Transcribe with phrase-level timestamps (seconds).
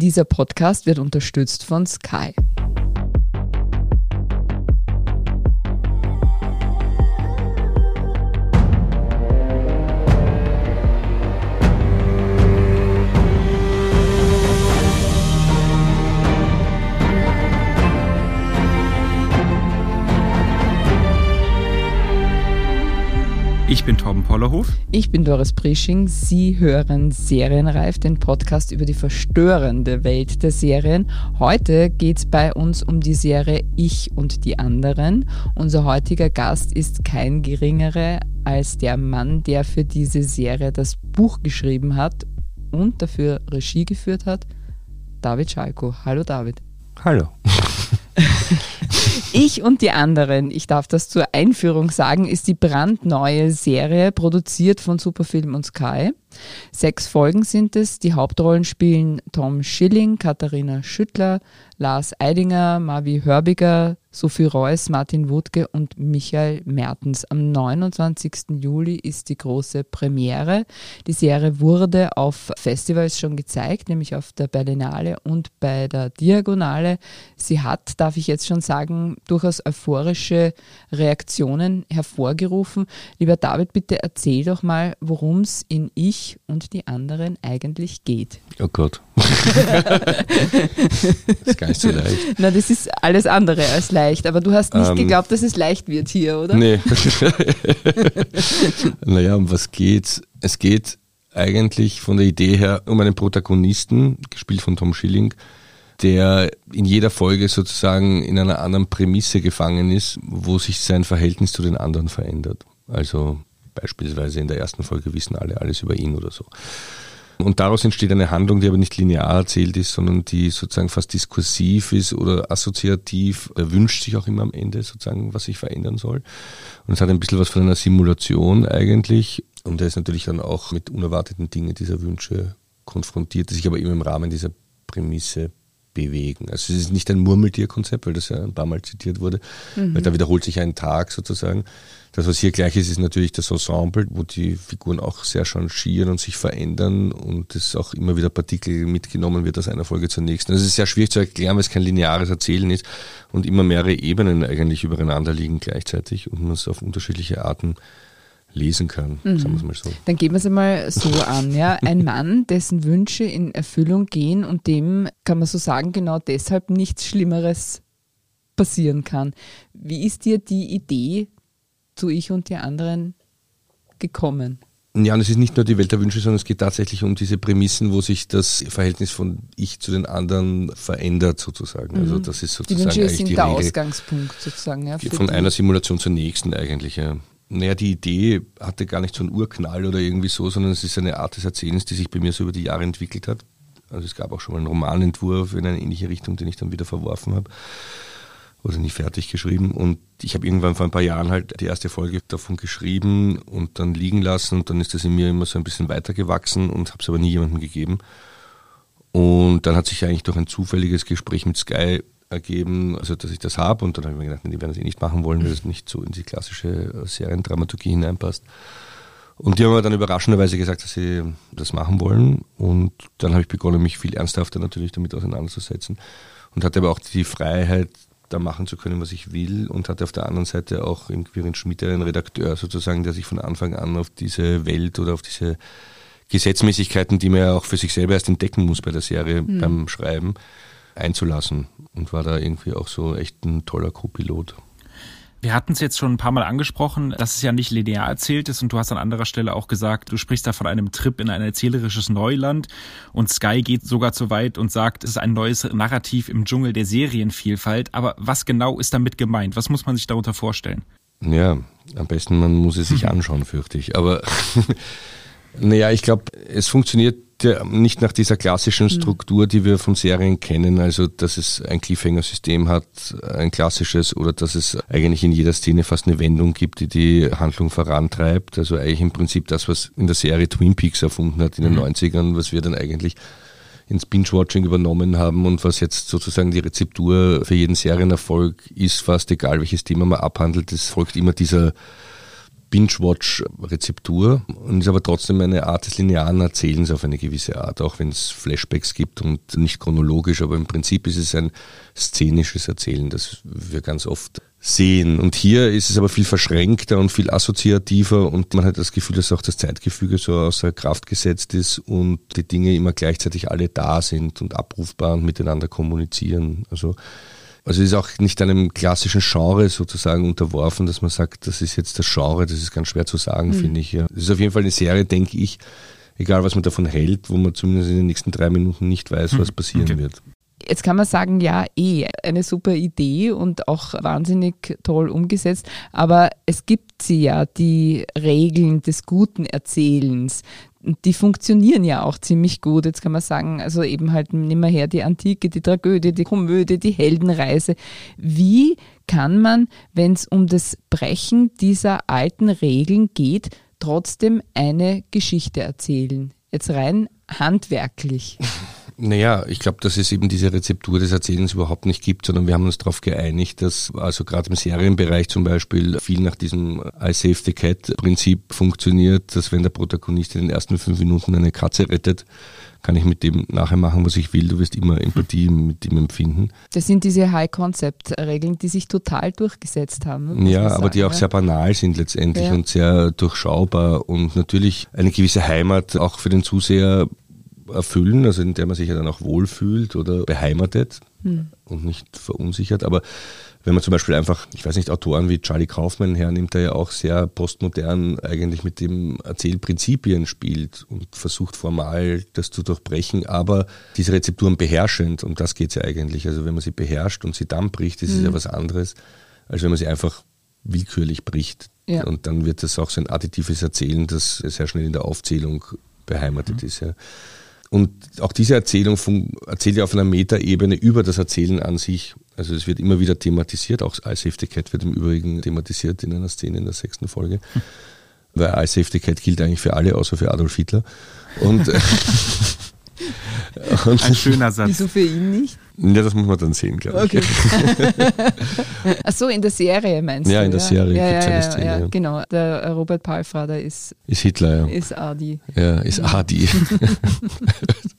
[0.00, 2.32] Dieser Podcast wird unterstützt von Sky.
[23.66, 24.68] Ich bin Torben Pollerhof.
[24.92, 26.06] Ich bin Doris Prisching.
[26.06, 31.10] Sie hören Serienreif, den Podcast über die verstörende Welt der Serien.
[31.38, 35.30] Heute geht es bei uns um die Serie Ich und die anderen.
[35.54, 41.42] Unser heutiger Gast ist kein geringerer als der Mann, der für diese Serie das Buch
[41.42, 42.26] geschrieben hat
[42.70, 44.46] und dafür Regie geführt hat,
[45.22, 45.94] David Schalko.
[46.04, 46.60] Hallo David.
[47.02, 47.28] Hallo.
[49.32, 54.80] Ich und die anderen, ich darf das zur Einführung sagen, ist die brandneue Serie, produziert
[54.80, 56.12] von Superfilm und Sky.
[56.72, 57.98] Sechs Folgen sind es.
[57.98, 61.40] Die Hauptrollen spielen Tom Schilling, Katharina Schüttler,
[61.76, 67.24] Lars Eidinger, Mavi Hörbiger, Sophie Reuss, Martin Wutke und Michael Mertens.
[67.26, 68.46] Am 29.
[68.60, 70.66] Juli ist die große Premiere.
[71.06, 76.98] Die Serie wurde auf Festivals schon gezeigt, nämlich auf der Berlinale und bei der Diagonale.
[77.36, 80.52] Sie hat, darf ich jetzt schon sagen, durchaus euphorische
[80.90, 82.86] Reaktionen hervorgerufen.
[83.20, 88.40] Lieber David, bitte erzähl doch mal, worum es in Ich und die anderen eigentlich geht.
[88.58, 89.00] Oh Gott.
[89.18, 91.14] Das
[91.46, 92.16] ist gar nicht so leicht.
[92.38, 95.56] Na, das ist alles andere als leicht, aber du hast nicht ähm, geglaubt, dass es
[95.56, 96.54] leicht wird hier, oder?
[96.54, 96.80] Nee.
[99.04, 100.22] naja, um was geht's?
[100.40, 100.98] Es geht
[101.34, 105.34] eigentlich von der Idee her um einen Protagonisten, gespielt von Tom Schilling,
[106.02, 111.52] der in jeder Folge sozusagen in einer anderen Prämisse gefangen ist, wo sich sein Verhältnis
[111.52, 112.64] zu den anderen verändert.
[112.86, 113.40] Also
[113.74, 116.44] beispielsweise in der ersten Folge wissen alle alles über ihn oder so.
[117.38, 121.12] Und daraus entsteht eine Handlung, die aber nicht linear erzählt ist, sondern die sozusagen fast
[121.12, 123.52] diskursiv ist oder assoziativ.
[123.54, 126.22] Er wünscht sich auch immer am Ende sozusagen, was sich verändern soll.
[126.86, 129.44] Und es hat ein bisschen was von einer Simulation eigentlich.
[129.62, 133.78] Und er ist natürlich dann auch mit unerwarteten Dingen dieser Wünsche konfrontiert, die sich aber
[133.78, 134.50] immer im Rahmen dieser
[134.88, 135.52] Prämisse
[135.98, 136.48] bewegen.
[136.50, 139.40] Also es ist nicht ein Murmeltierkonzept, weil das ja ein paar Mal zitiert wurde,
[139.74, 139.94] mhm.
[139.94, 141.64] weil da wiederholt sich ein Tag sozusagen.
[142.12, 146.08] Das, was hier gleich ist, ist natürlich das Ensemble, wo die Figuren auch sehr changieren
[146.08, 150.22] und sich verändern und es auch immer wieder Partikel mitgenommen wird aus einer Folge zur
[150.22, 150.52] nächsten.
[150.52, 152.84] Das ist sehr schwierig zu erklären, weil es kein lineares Erzählen ist
[153.30, 157.74] und immer mehrere Ebenen eigentlich übereinander liegen gleichzeitig und man es auf unterschiedliche Arten
[158.58, 159.38] lesen kann, mhm.
[159.38, 159.90] sagen wir es mal so.
[160.04, 161.54] Dann gehen wir es einmal so an.
[161.54, 161.78] Ja?
[161.82, 166.70] Ein Mann, dessen Wünsche in Erfüllung gehen und dem, kann man so sagen, genau deshalb
[166.70, 167.82] nichts Schlimmeres
[168.56, 169.32] passieren kann.
[169.72, 171.28] Wie ist dir die Idee
[171.94, 173.14] zu Ich und die anderen
[173.98, 174.58] gekommen?
[174.96, 177.14] Ja, und es ist nicht nur die Welt der Wünsche, sondern es geht tatsächlich um
[177.14, 181.96] diese Prämissen, wo sich das Verhältnis von ich zu den anderen verändert sozusagen.
[181.96, 182.12] Also mhm.
[182.12, 183.66] Also das ist sozusagen die Wünsche eigentlich sind die der Regel.
[183.66, 184.86] Ausgangspunkt sozusagen.
[184.86, 186.96] Ja, von einer Simulation zur nächsten eigentlich.
[186.96, 187.16] Ja.
[187.50, 190.98] Naja, die Idee hatte gar nicht so einen Urknall oder irgendwie so, sondern es ist
[190.98, 193.44] eine Art des Erzählens, die sich bei mir so über die Jahre entwickelt hat.
[193.90, 196.72] Also es gab auch schon mal einen Romanentwurf in eine ähnliche Richtung, den ich dann
[196.72, 197.50] wieder verworfen habe
[198.62, 199.70] oder nie fertig geschrieben.
[199.70, 203.78] Und ich habe irgendwann vor ein paar Jahren halt die erste Folge davon geschrieben und
[203.78, 206.90] dann liegen lassen und dann ist das in mir immer so ein bisschen weitergewachsen und
[206.90, 207.98] habe es aber nie jemandem gegeben.
[209.12, 213.38] Und dann hat sich eigentlich durch ein zufälliges Gespräch mit Sky ergeben, also dass ich
[213.38, 215.42] das habe und dann habe ich mir gedacht, die werden das eh nicht machen wollen,
[215.42, 218.44] weil das nicht so in die klassische äh, Seriendramaturgie hineinpasst.
[219.36, 221.22] Und die haben mir dann überraschenderweise gesagt, dass sie
[221.52, 225.96] das machen wollen und dann habe ich begonnen, mich viel ernsthafter natürlich damit auseinanderzusetzen
[226.54, 227.90] und hatte aber auch die Freiheit,
[228.28, 231.24] da machen zu können, was ich will und hatte auf der anderen Seite auch im
[231.24, 235.22] Quirin Schmidt einen Redakteur sozusagen, der sich von Anfang an auf diese Welt oder auf
[235.22, 235.56] diese
[236.28, 239.60] Gesetzmäßigkeiten, die man ja auch für sich selber erst entdecken muss bei der Serie mhm.
[239.60, 240.34] beim Schreiben,
[240.98, 244.54] einzulassen und war da irgendwie auch so echt ein toller Co-Pilot.
[245.40, 248.48] Wir hatten es jetzt schon ein paar Mal angesprochen, dass es ja nicht linear erzählt
[248.48, 251.20] ist und du hast an anderer Stelle auch gesagt, du sprichst da von einem Trip
[251.20, 252.66] in ein erzählerisches Neuland
[253.12, 256.72] und Sky geht sogar so weit und sagt, es ist ein neues Narrativ im Dschungel
[256.72, 257.94] der Serienvielfalt.
[257.94, 259.54] Aber was genau ist damit gemeint?
[259.54, 260.82] Was muss man sich darunter vorstellen?
[261.20, 261.58] Ja,
[261.94, 263.96] am besten man muss es sich anschauen, fürchte ich.
[263.96, 264.22] Aber
[265.60, 269.00] naja, ich glaube, es funktioniert ja nicht nach dieser klassischen hm.
[269.00, 272.86] Struktur, die wir von Serien kennen, also dass es ein Cliffhanger-System hat,
[273.34, 277.30] ein klassisches, oder dass es eigentlich in jeder Szene fast eine Wendung gibt, die die
[277.30, 278.58] Handlung vorantreibt.
[278.58, 281.74] Also eigentlich im Prinzip das, was in der Serie Twin Peaks erfunden hat in den
[281.74, 281.80] mhm.
[281.80, 283.14] 90ern, was wir dann eigentlich
[283.88, 289.30] ins Binge-Watching übernommen haben und was jetzt sozusagen die Rezeptur für jeden Serienerfolg ist, fast
[289.30, 291.72] egal welches Thema man abhandelt, es folgt immer dieser
[292.70, 297.98] Binge-Watch-Rezeptur und ist aber trotzdem eine Art des linearen Erzählens auf eine gewisse Art, auch
[297.98, 301.50] wenn es Flashbacks gibt und nicht chronologisch, aber im Prinzip ist es ein
[301.96, 305.20] szenisches Erzählen, das wir ganz oft sehen.
[305.20, 309.16] Und hier ist es aber viel verschränkter und viel assoziativer und man hat das Gefühl,
[309.16, 313.68] dass auch das Zeitgefüge so außer Kraft gesetzt ist und die Dinge immer gleichzeitig alle
[313.68, 316.64] da sind und abrufbar und miteinander kommunizieren.
[316.70, 316.96] Also
[317.68, 321.98] also ist auch nicht einem klassischen Genre sozusagen unterworfen, dass man sagt, das ist jetzt
[321.98, 323.54] das Genre, das ist ganz schwer zu sagen, mhm.
[323.54, 323.92] finde ich.
[323.92, 324.06] Ja.
[324.08, 325.58] Das ist auf jeden Fall eine Serie, denke ich,
[326.16, 329.38] egal was man davon hält, wo man zumindest in den nächsten drei Minuten nicht weiß,
[329.38, 329.54] was mhm.
[329.54, 329.98] passieren okay.
[329.98, 330.22] wird.
[330.66, 336.30] Jetzt kann man sagen, ja, eh, eine super Idee und auch wahnsinnig toll umgesetzt, aber
[336.46, 340.42] es gibt sie ja, die Regeln des guten Erzählens.
[341.04, 342.86] Die funktionieren ja auch ziemlich gut.
[342.86, 346.24] Jetzt kann man sagen, also eben halt nimm mal her die Antike, die Tragödie, die
[346.24, 347.74] Komödie, die Heldenreise.
[348.16, 348.76] Wie
[349.06, 356.32] kann man, wenn es um das Brechen dieser alten Regeln geht, trotzdem eine Geschichte erzählen?
[356.50, 358.38] Jetzt rein handwerklich.
[359.00, 362.54] Naja, ich glaube, dass es eben diese Rezeptur des Erzählens überhaupt nicht gibt, sondern wir
[362.54, 367.12] haben uns darauf geeinigt, dass also gerade im Serienbereich zum Beispiel viel nach diesem I
[367.12, 371.52] Save the Cat Prinzip funktioniert, dass wenn der Protagonist in den ersten fünf Minuten eine
[371.52, 372.24] Katze rettet,
[372.82, 374.48] kann ich mit dem nachher machen, was ich will.
[374.48, 376.50] Du wirst immer Empathie mit ihm empfinden.
[376.72, 380.44] Das sind diese High-Concept-Regeln, die sich total durchgesetzt haben.
[380.46, 381.18] Ja, aber sagen, die auch ja?
[381.18, 382.52] sehr banal sind letztendlich ja.
[382.52, 387.08] und sehr durchschaubar und natürlich eine gewisse Heimat auch für den Zuseher
[387.72, 391.48] erfüllen, also in der man sich ja dann auch wohlfühlt oder beheimatet hm.
[391.64, 392.84] und nicht verunsichert.
[392.84, 393.02] Aber
[393.64, 396.72] wenn man zum Beispiel einfach, ich weiß nicht, Autoren wie Charlie Kaufman hernimmt, der ja
[396.72, 403.66] auch sehr postmodern eigentlich mit dem Erzählprinzipien spielt und versucht formal das zu durchbrechen, aber
[403.96, 406.26] diese Rezepturen beherrschend, um das geht es ja eigentlich.
[406.26, 408.34] Also wenn man sie beherrscht und sie dann bricht, ist es ja hm.
[408.34, 408.94] was anderes,
[409.48, 410.22] als wenn man sie einfach
[410.64, 411.70] willkürlich bricht.
[411.86, 412.04] Ja.
[412.04, 415.64] Und dann wird das auch so ein additives Erzählen, das sehr schnell in der Aufzählung
[416.06, 416.68] beheimatet mhm.
[416.68, 416.80] ist.
[416.80, 416.94] Ja.
[417.70, 418.98] Und auch diese Erzählung
[419.46, 422.14] erzählt ja auf einer Metaebene über das Erzählen an sich.
[422.36, 426.14] Also es wird immer wieder thematisiert, auch Save the Cat wird im Übrigen thematisiert in
[426.14, 427.40] einer Szene in der sechsten Folge.
[427.52, 427.62] Hm.
[428.34, 430.82] Weil Save the Cat gilt eigentlich für alle, außer für Adolf Hitler.
[431.40, 431.66] Und,
[433.86, 434.68] und Ein schöner Satz.
[434.68, 435.58] Wieso für ihn nicht?
[435.76, 437.20] Ja, das muss man dann sehen, glaube okay.
[437.20, 438.94] ich.
[439.04, 440.46] Ach so, in der Serie meinst ja, du?
[440.46, 441.80] In ja, in der Serie ja, gibt es ja, eine Szene.
[441.80, 442.22] Ja, genau.
[442.30, 444.66] Der Robert Palfrader ist, ist Hitler, ja.
[444.66, 445.38] Ist Adi.
[445.54, 446.48] Ja, ist Adi.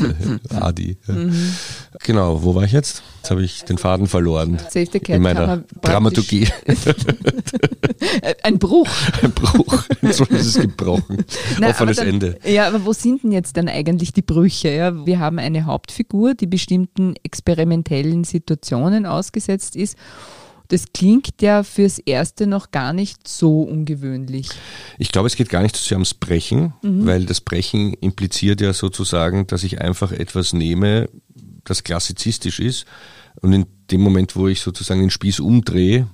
[0.50, 0.98] Adi.
[1.06, 1.14] Ja.
[1.14, 1.54] Mhm.
[2.02, 3.02] Genau, wo war ich jetzt?
[3.18, 4.58] Jetzt habe ich den Faden verloren.
[4.70, 6.48] Save the Cat in meiner Dramaturgie.
[8.42, 8.88] Ein Bruch.
[9.22, 9.84] Ein Bruch.
[10.10, 11.24] So ist es gebrochen.
[11.58, 12.38] Na, Offenes dann, Ende.
[12.44, 14.70] Ja, aber wo sind denn jetzt dann eigentlich die Brüche?
[14.70, 19.96] Ja, wir haben eine Hauptfigur, die bestimmten experimentellen Situationen ausgesetzt ist.
[20.70, 24.48] Das klingt ja fürs Erste noch gar nicht so ungewöhnlich.
[24.98, 27.06] Ich glaube, es geht gar nicht so sehr ums Brechen, mhm.
[27.06, 31.08] weil das Brechen impliziert ja sozusagen, dass ich einfach etwas nehme,
[31.64, 32.86] das klassizistisch ist
[33.40, 36.06] und in dem Moment, wo ich sozusagen den Spieß umdrehe,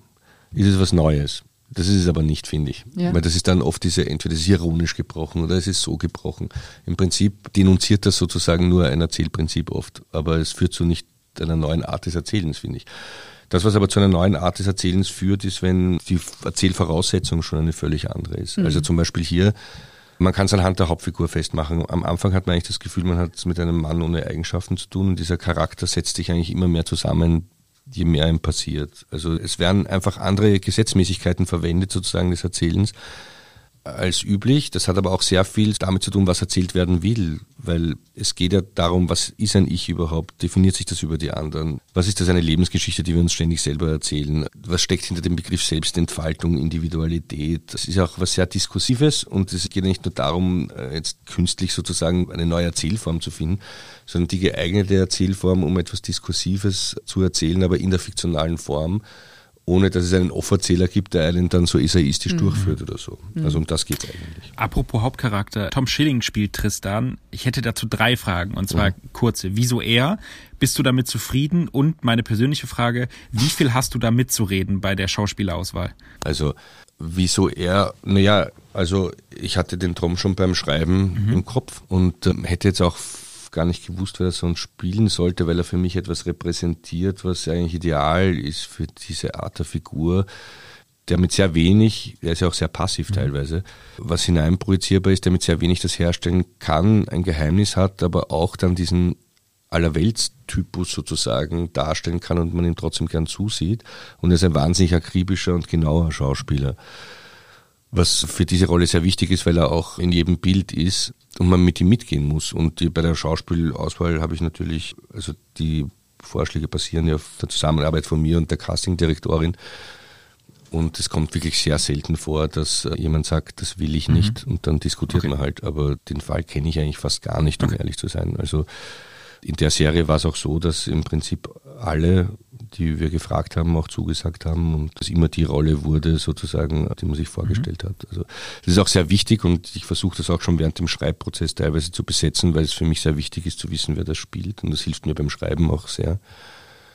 [0.54, 1.42] ist es was Neues.
[1.68, 2.84] Das ist es aber nicht, finde ich.
[2.96, 3.12] Ja.
[3.12, 5.96] Weil das ist dann oft diese, entweder es ist ironisch gebrochen oder es ist so
[5.96, 6.48] gebrochen.
[6.86, 11.06] Im Prinzip denunziert das sozusagen nur ein Erzählprinzip oft, aber es führt zu nicht
[11.40, 12.86] einer neuen Art des Erzählens, finde ich.
[13.48, 17.60] Das, was aber zu einer neuen Art des Erzählens führt, ist, wenn die Erzählvoraussetzung schon
[17.60, 18.58] eine völlig andere ist.
[18.58, 18.66] Mhm.
[18.66, 19.54] Also zum Beispiel hier,
[20.18, 21.84] man kann es anhand der Hauptfigur festmachen.
[21.88, 24.76] Am Anfang hat man eigentlich das Gefühl, man hat es mit einem Mann ohne Eigenschaften
[24.76, 27.48] zu tun und dieser Charakter setzt sich eigentlich immer mehr zusammen,
[27.90, 29.06] je mehr ihm passiert.
[29.10, 32.92] Also es werden einfach andere Gesetzmäßigkeiten verwendet, sozusagen des Erzählens,
[33.94, 34.70] als üblich.
[34.70, 38.34] Das hat aber auch sehr viel damit zu tun, was erzählt werden will, weil es
[38.34, 40.42] geht ja darum, was ist ein Ich überhaupt?
[40.42, 41.80] Definiert sich das über die anderen?
[41.94, 44.46] Was ist das eine Lebensgeschichte, die wir uns ständig selber erzählen?
[44.66, 47.62] Was steckt hinter dem Begriff Selbstentfaltung, Individualität?
[47.72, 50.94] Das ist ja auch was sehr Diskursives und es geht ja nicht nur darum, äh,
[50.94, 53.60] jetzt künstlich sozusagen eine neue Erzählform zu finden,
[54.06, 59.02] sondern die geeignete Erzählform, um etwas Diskursives zu erzählen, aber in der fiktionalen Form
[59.66, 62.38] ohne dass es einen Offerzähler gibt, der einen dann so essaistisch mhm.
[62.38, 63.18] durchführt oder so.
[63.34, 63.44] Mhm.
[63.44, 64.52] Also um das geht es eigentlich.
[64.54, 67.18] Apropos Hauptcharakter, Tom Schilling spielt Tristan.
[67.32, 69.12] Ich hätte dazu drei Fragen und zwar mhm.
[69.12, 69.56] kurze.
[69.56, 70.18] Wieso er?
[70.60, 71.66] Bist du damit zufrieden?
[71.66, 75.92] Und meine persönliche Frage, wie viel hast du da mitzureden bei der Schauspielauswahl?
[76.22, 76.54] Also
[77.00, 77.92] wieso er?
[78.04, 81.32] Naja, also ich hatte den Tom schon beim Schreiben mhm.
[81.32, 82.96] im Kopf und ähm, hätte jetzt auch
[83.56, 87.48] gar nicht gewusst, wer das sonst spielen sollte, weil er für mich etwas repräsentiert, was
[87.48, 90.26] eigentlich ideal ist für diese Art der Figur
[91.08, 93.14] der mit sehr wenig, er ist ja auch sehr passiv mhm.
[93.14, 93.64] teilweise,
[93.98, 98.56] was hineinprojizierbar ist, der mit sehr wenig das herstellen kann, ein Geheimnis hat, aber auch
[98.56, 99.16] dann diesen
[99.68, 103.84] Allerweltstypus sozusagen darstellen kann und man ihm trotzdem gern zusieht.
[104.18, 106.76] Und er ist ein wahnsinnig akribischer und genauer Schauspieler.
[107.90, 111.48] Was für diese Rolle sehr wichtig ist, weil er auch in jedem Bild ist und
[111.48, 112.52] man mit ihm mitgehen muss.
[112.52, 115.86] Und die, bei der Schauspielauswahl habe ich natürlich, also die
[116.20, 119.56] Vorschläge basieren ja auf der Zusammenarbeit von mir und der Castingdirektorin.
[120.70, 124.52] Und es kommt wirklich sehr selten vor, dass jemand sagt, das will ich nicht mhm.
[124.52, 125.28] und dann diskutiert okay.
[125.28, 125.62] man halt.
[125.62, 127.78] Aber den Fall kenne ich eigentlich fast gar nicht, um okay.
[127.78, 128.36] ehrlich zu sein.
[128.36, 128.66] Also
[129.42, 132.30] in der Serie war es auch so, dass im Prinzip alle,
[132.74, 137.06] die wir gefragt haben, auch zugesagt haben und dass immer die Rolle wurde, sozusagen, die
[137.06, 137.88] man sich vorgestellt mhm.
[137.88, 138.06] hat.
[138.08, 138.22] Also
[138.62, 141.92] das ist auch sehr wichtig und ich versuche das auch schon während dem Schreibprozess teilweise
[141.92, 144.70] zu besetzen, weil es für mich sehr wichtig ist zu wissen, wer das spielt und
[144.70, 146.18] das hilft mir beim Schreiben auch sehr.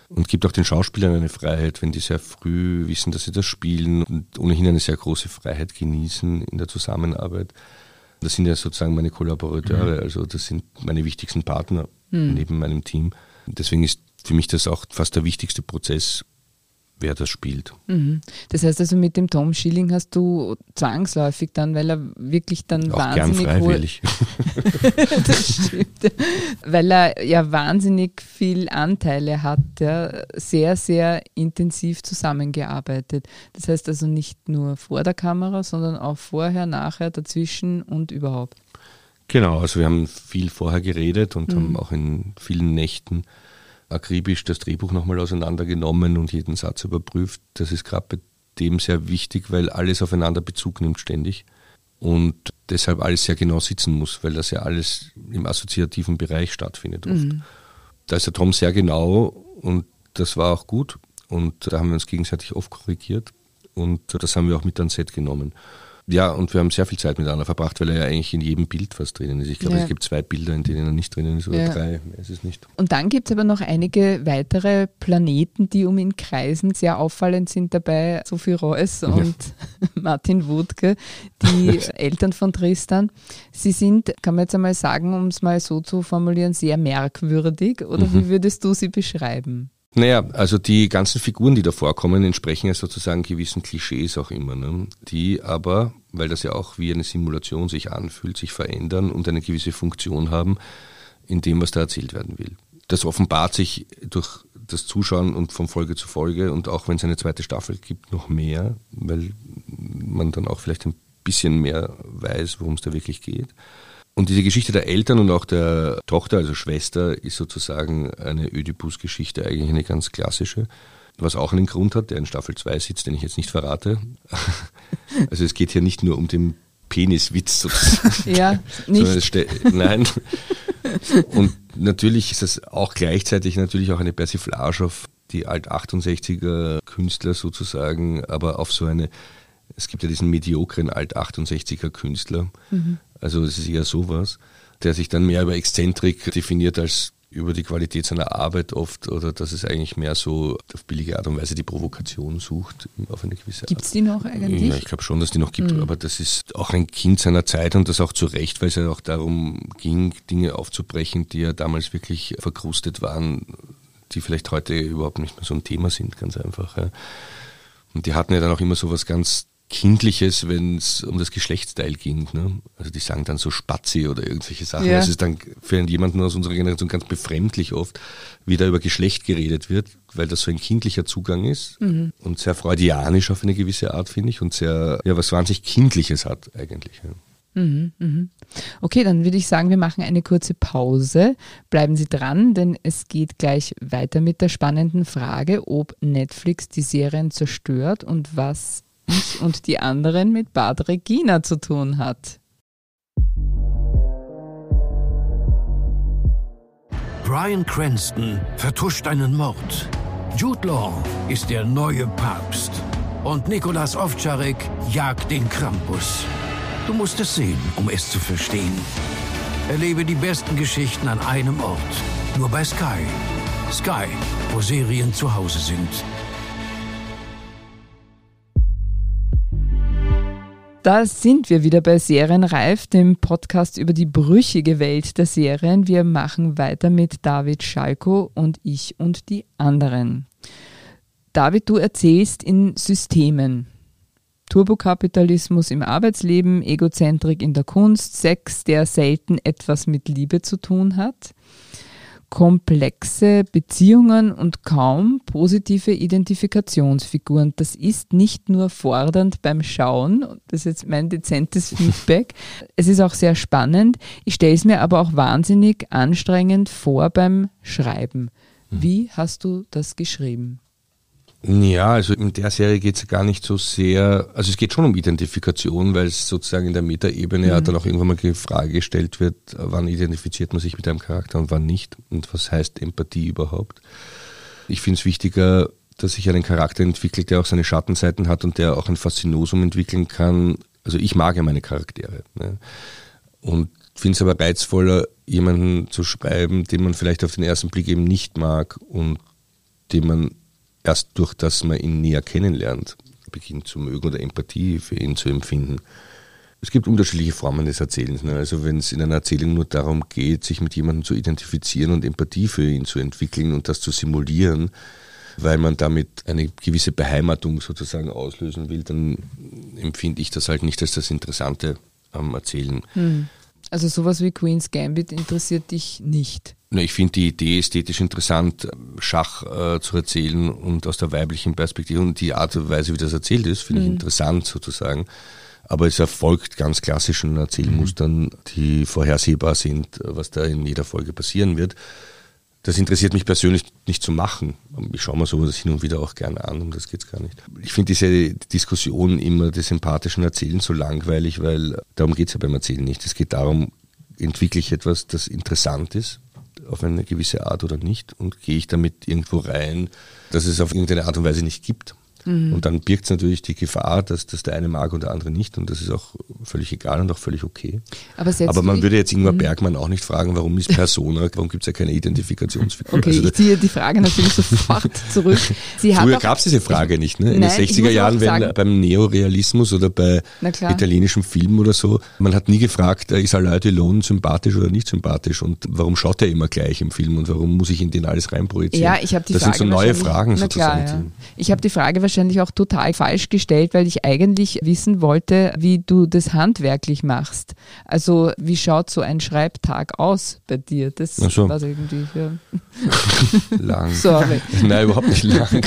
[0.10, 3.46] Und gibt auch den Schauspielern eine Freiheit, wenn die sehr früh wissen, dass sie das
[3.46, 7.54] spielen und ohnehin eine sehr große Freiheit genießen in der Zusammenarbeit.
[8.20, 10.00] Das sind ja sozusagen meine Kollaborateure, mhm.
[10.00, 12.34] also das sind meine wichtigsten Partner mhm.
[12.34, 13.12] neben meinem Team.
[13.48, 16.26] Deswegen ist für mich das auch fast der wichtigste Prozess,
[17.02, 17.74] wer das spielt.
[17.88, 18.22] Mhm.
[18.50, 22.92] Das heißt also, mit dem Tom Schilling hast du zwangsläufig dann, weil er wirklich dann
[22.92, 23.46] auch wahnsinnig.
[23.46, 24.02] Gern freiwillig.
[25.28, 26.14] das stimmt.
[26.66, 33.28] Weil er ja wahnsinnig viel Anteile hat, ja, sehr, sehr intensiv zusammengearbeitet.
[33.54, 38.60] Das heißt also nicht nur vor der Kamera, sondern auch vorher, nachher, dazwischen und überhaupt.
[39.28, 41.56] Genau, also wir haben viel vorher geredet und mhm.
[41.56, 43.24] haben auch in vielen Nächten
[43.92, 47.42] akribisch das Drehbuch nochmal auseinandergenommen und jeden Satz überprüft.
[47.54, 48.20] Das ist gerade bei
[48.60, 51.46] dem sehr wichtig, weil alles aufeinander Bezug nimmt ständig
[52.00, 52.36] und
[52.70, 57.16] deshalb alles sehr genau sitzen muss, weil das ja alles im assoziativen Bereich stattfindet oft.
[57.16, 57.44] Mhm.
[58.08, 59.28] Da ist der Tom sehr genau
[59.62, 60.98] und das war auch gut
[61.30, 63.30] und da haben wir uns gegenseitig oft korrigiert
[63.74, 65.54] und das haben wir auch mit ans Set genommen.
[66.12, 68.68] Ja, und wir haben sehr viel Zeit miteinander verbracht, weil er ja eigentlich in jedem
[68.68, 69.50] Bild fast drinnen ist.
[69.50, 69.84] Ich glaube, ja.
[69.84, 71.70] es gibt zwei Bilder, in denen er nicht drinnen ist oder ja.
[71.70, 72.68] drei, ist es nicht.
[72.76, 76.74] Und dann gibt es aber noch einige weitere Planeten, die um ihn kreisen.
[76.74, 79.36] Sehr auffallend sind dabei Sophie Reuss und
[79.82, 79.88] ja.
[79.96, 80.96] Martin Wutke,
[81.42, 83.12] die Eltern von Tristan.
[83.52, 87.86] Sie sind, kann man jetzt einmal sagen, um es mal so zu formulieren, sehr merkwürdig.
[87.86, 88.14] Oder mhm.
[88.14, 89.72] wie würdest du sie beschreiben?
[89.94, 94.56] Naja, also die ganzen Figuren, die da vorkommen, entsprechen ja sozusagen gewissen Klischees auch immer,
[94.56, 94.88] ne?
[95.02, 99.42] die aber, weil das ja auch wie eine Simulation sich anfühlt, sich verändern und eine
[99.42, 100.58] gewisse Funktion haben
[101.28, 102.56] in dem, was da erzählt werden will.
[102.88, 107.04] Das offenbart sich durch das Zuschauen und von Folge zu Folge und auch wenn es
[107.04, 109.32] eine zweite Staffel gibt, noch mehr, weil
[109.68, 113.48] man dann auch vielleicht ein bisschen mehr weiß, worum es da wirklich geht.
[114.14, 119.46] Und diese Geschichte der Eltern und auch der Tochter, also Schwester, ist sozusagen eine Ödipus-Geschichte,
[119.46, 120.68] eigentlich eine ganz klassische,
[121.22, 124.00] was auch einen Grund hat, der in Staffel 2 sitzt, den ich jetzt nicht verrate.
[125.30, 126.56] Also es geht hier nicht nur um den
[126.88, 128.34] Peniswitz sozusagen.
[128.34, 129.36] Ja, nicht.
[129.74, 130.08] Nein.
[131.32, 138.24] Und natürlich ist es auch gleichzeitig natürlich auch eine Persiflage auf die Alt-68er Künstler sozusagen,
[138.24, 139.10] aber auf so eine,
[139.76, 142.98] es gibt ja diesen mediokren Alt-68er Künstler, mhm.
[143.22, 144.40] Also es ist eher sowas,
[144.82, 149.32] der sich dann mehr über Exzentrik definiert als über die Qualität seiner Arbeit oft oder
[149.32, 153.36] dass es eigentlich mehr so auf billige Art und Weise die Provokation sucht auf eine
[153.36, 153.70] gewisse Art.
[153.70, 154.62] Gibt es die noch eigentlich?
[154.62, 155.82] Ja, ich glaube schon, dass die noch gibt, mhm.
[155.82, 158.76] aber das ist auch ein Kind seiner Zeit und das auch zu Recht, weil es
[158.76, 163.46] ja auch darum ging, Dinge aufzubrechen, die ja damals wirklich verkrustet waren,
[164.12, 166.76] die vielleicht heute überhaupt nicht mehr so ein Thema sind, ganz einfach.
[166.76, 166.90] Ja.
[167.94, 171.32] Und die hatten ja dann auch immer so was ganz Kindliches, wenn es um das
[171.32, 172.28] Geschlechtsteil ging.
[172.34, 172.60] Ne?
[172.76, 174.88] Also die sagen dann so Spazi oder irgendwelche Sachen.
[174.88, 175.00] Ja.
[175.00, 178.00] Es ist dann für jemanden aus unserer Generation ganz befremdlich oft,
[178.46, 182.12] wie da über Geschlecht geredet wird, weil das so ein kindlicher Zugang ist mhm.
[182.20, 186.26] und sehr freudianisch auf eine gewisse Art, finde ich, und sehr, ja, was wahnsinnig Kindliches
[186.26, 187.02] hat eigentlich.
[187.04, 187.12] Ja.
[187.54, 188.30] Mhm, mhm.
[188.82, 191.38] Okay, dann würde ich sagen, wir machen eine kurze Pause.
[191.70, 196.82] Bleiben Sie dran, denn es geht gleich weiter mit der spannenden Frage, ob Netflix die
[196.82, 202.40] Serien zerstört und was ich und die anderen mit Bad Regina zu tun hat.
[207.24, 209.90] Brian Cranston vertuscht einen Mord.
[210.36, 210.92] Jude Law
[211.30, 212.72] ist der neue Papst.
[213.24, 214.58] Und Nikolas Ovtcharek
[214.92, 216.26] jagt den Krampus.
[216.88, 218.74] Du musst es sehen, um es zu verstehen.
[219.70, 221.80] Erlebe die besten Geschichten an einem Ort.
[222.38, 223.06] Nur bei Sky.
[223.72, 224.08] Sky,
[224.52, 226.04] wo Serien zu Hause sind.
[230.84, 235.88] Da sind wir wieder bei Serienreif, dem Podcast über die brüchige Welt der Serien.
[235.88, 240.26] Wir machen weiter mit David Schalko und ich und die anderen.
[241.34, 243.68] David, du erzählst in Systemen.
[244.50, 250.96] Turbokapitalismus im Arbeitsleben, Egozentrik in der Kunst, Sex, der selten etwas mit Liebe zu tun
[250.96, 251.36] hat.
[252.32, 257.54] Komplexe Beziehungen und kaum positive Identifikationsfiguren.
[257.58, 262.34] Das ist nicht nur fordernd beim Schauen, das ist jetzt mein dezentes Feedback,
[262.78, 263.98] es ist auch sehr spannend.
[264.26, 268.30] Ich stelle es mir aber auch wahnsinnig anstrengend vor beim Schreiben.
[268.70, 268.82] Hm.
[268.82, 270.62] Wie hast du das geschrieben?
[271.44, 274.86] Ja, also in der Serie geht es gar nicht so sehr, also es geht schon
[274.86, 277.52] um Identifikation, weil es sozusagen in der Metaebene mhm.
[277.52, 281.00] ja dann auch irgendwann mal die Frage gestellt wird, wann identifiziert man sich mit einem
[281.00, 283.82] Charakter und wann nicht und was heißt Empathie überhaupt.
[284.68, 288.60] Ich finde es wichtiger, dass sich einen Charakter entwickelt, der auch seine Schattenseiten hat und
[288.60, 290.58] der auch ein Faszinosum entwickeln kann.
[290.84, 292.24] Also ich mag ja meine Charaktere.
[292.36, 292.58] Ne?
[293.42, 297.88] Und finde es aber reizvoller, jemanden zu schreiben, den man vielleicht auf den ersten Blick
[297.88, 299.18] eben nicht mag und
[299.92, 300.32] den man
[300.84, 302.98] erst durch das man ihn näher kennenlernt,
[303.32, 305.78] beginnt zu mögen oder Empathie für ihn zu empfinden.
[306.64, 308.22] Es gibt unterschiedliche Formen des Erzählens.
[308.22, 308.36] Ne?
[308.36, 312.06] Also wenn es in einer Erzählung nur darum geht, sich mit jemandem zu identifizieren und
[312.06, 314.70] Empathie für ihn zu entwickeln und das zu simulieren,
[315.38, 319.18] weil man damit eine gewisse Beheimatung sozusagen auslösen will, dann
[319.78, 321.78] empfinde ich das halt nicht als das Interessante
[322.12, 322.82] am Erzählen.
[322.94, 323.28] Hm.
[323.72, 326.56] Also sowas wie Queen's Gambit interessiert dich nicht?
[326.74, 332.00] Ich finde die Idee ästhetisch interessant, Schach äh, zu erzählen und aus der weiblichen Perspektive
[332.00, 333.88] und die Art und Weise, wie das erzählt ist, finde mhm.
[333.88, 335.06] ich interessant sozusagen.
[335.66, 341.58] Aber es erfolgt ganz klassischen Erzählmustern, die vorhersehbar sind, was da in jeder Folge passieren
[341.58, 341.76] wird.
[342.64, 344.54] Das interessiert mich persönlich nicht zu machen.
[344.94, 347.22] Ich schaue mir sowas hin und wieder auch gerne an, um das geht es gar
[347.22, 347.42] nicht.
[347.62, 352.40] Ich finde diese Diskussion immer des empathischen Erzählens so langweilig, weil darum geht es ja
[352.40, 353.06] beim Erzählen nicht.
[353.06, 353.72] Es geht darum,
[354.20, 356.20] entwickle ich etwas, das interessant ist,
[356.72, 359.90] auf eine gewisse Art oder nicht und gehe ich damit irgendwo rein,
[360.32, 361.96] dass es auf irgendeine Art und Weise nicht gibt.
[362.26, 362.54] Mhm.
[362.54, 365.32] Und dann birgt es natürlich die Gefahr, dass das der eine mag und der andere
[365.32, 365.58] nicht.
[365.58, 367.82] Und das ist auch völlig egal und auch völlig okay.
[368.18, 369.40] Aber, Aber man würde jetzt Ingmar mhm.
[369.40, 373.00] Bergmann auch nicht fragen, warum ist Persona, warum gibt es ja keine Identifikationsfigur?
[373.00, 375.40] Okay, also, ich ziehe die Frage natürlich sofort zurück.
[375.78, 377.20] Sie früher gab es diese Frage nicht.
[377.20, 377.34] Ne?
[377.34, 382.36] In nein, den 60er Jahren, wenn beim Neorealismus oder bei italienischen Filmen oder so, man
[382.36, 386.48] hat nie gefragt, ist Alain Delon sympathisch oder nicht sympathisch und warum schaut er immer
[386.48, 388.84] gleich im Film und warum muss ich in den alles reinprojizieren?
[388.84, 390.86] Ja, ich habe die das Frage sind so neue Fragen sozusagen.
[390.86, 391.06] Klar, ja.
[391.38, 395.80] Ich habe die Frage wahrscheinlich auch total falsch gestellt, weil ich eigentlich wissen wollte, wie
[395.80, 397.54] du das handwerklich machst.
[397.86, 400.92] Also wie schaut so ein Schreibtag aus bei dir?
[400.92, 401.48] Das so.
[401.50, 402.32] war irgendwie ja.
[403.58, 403.94] lang.
[403.94, 404.42] Sorry.
[404.64, 405.62] Nein, überhaupt nicht lang.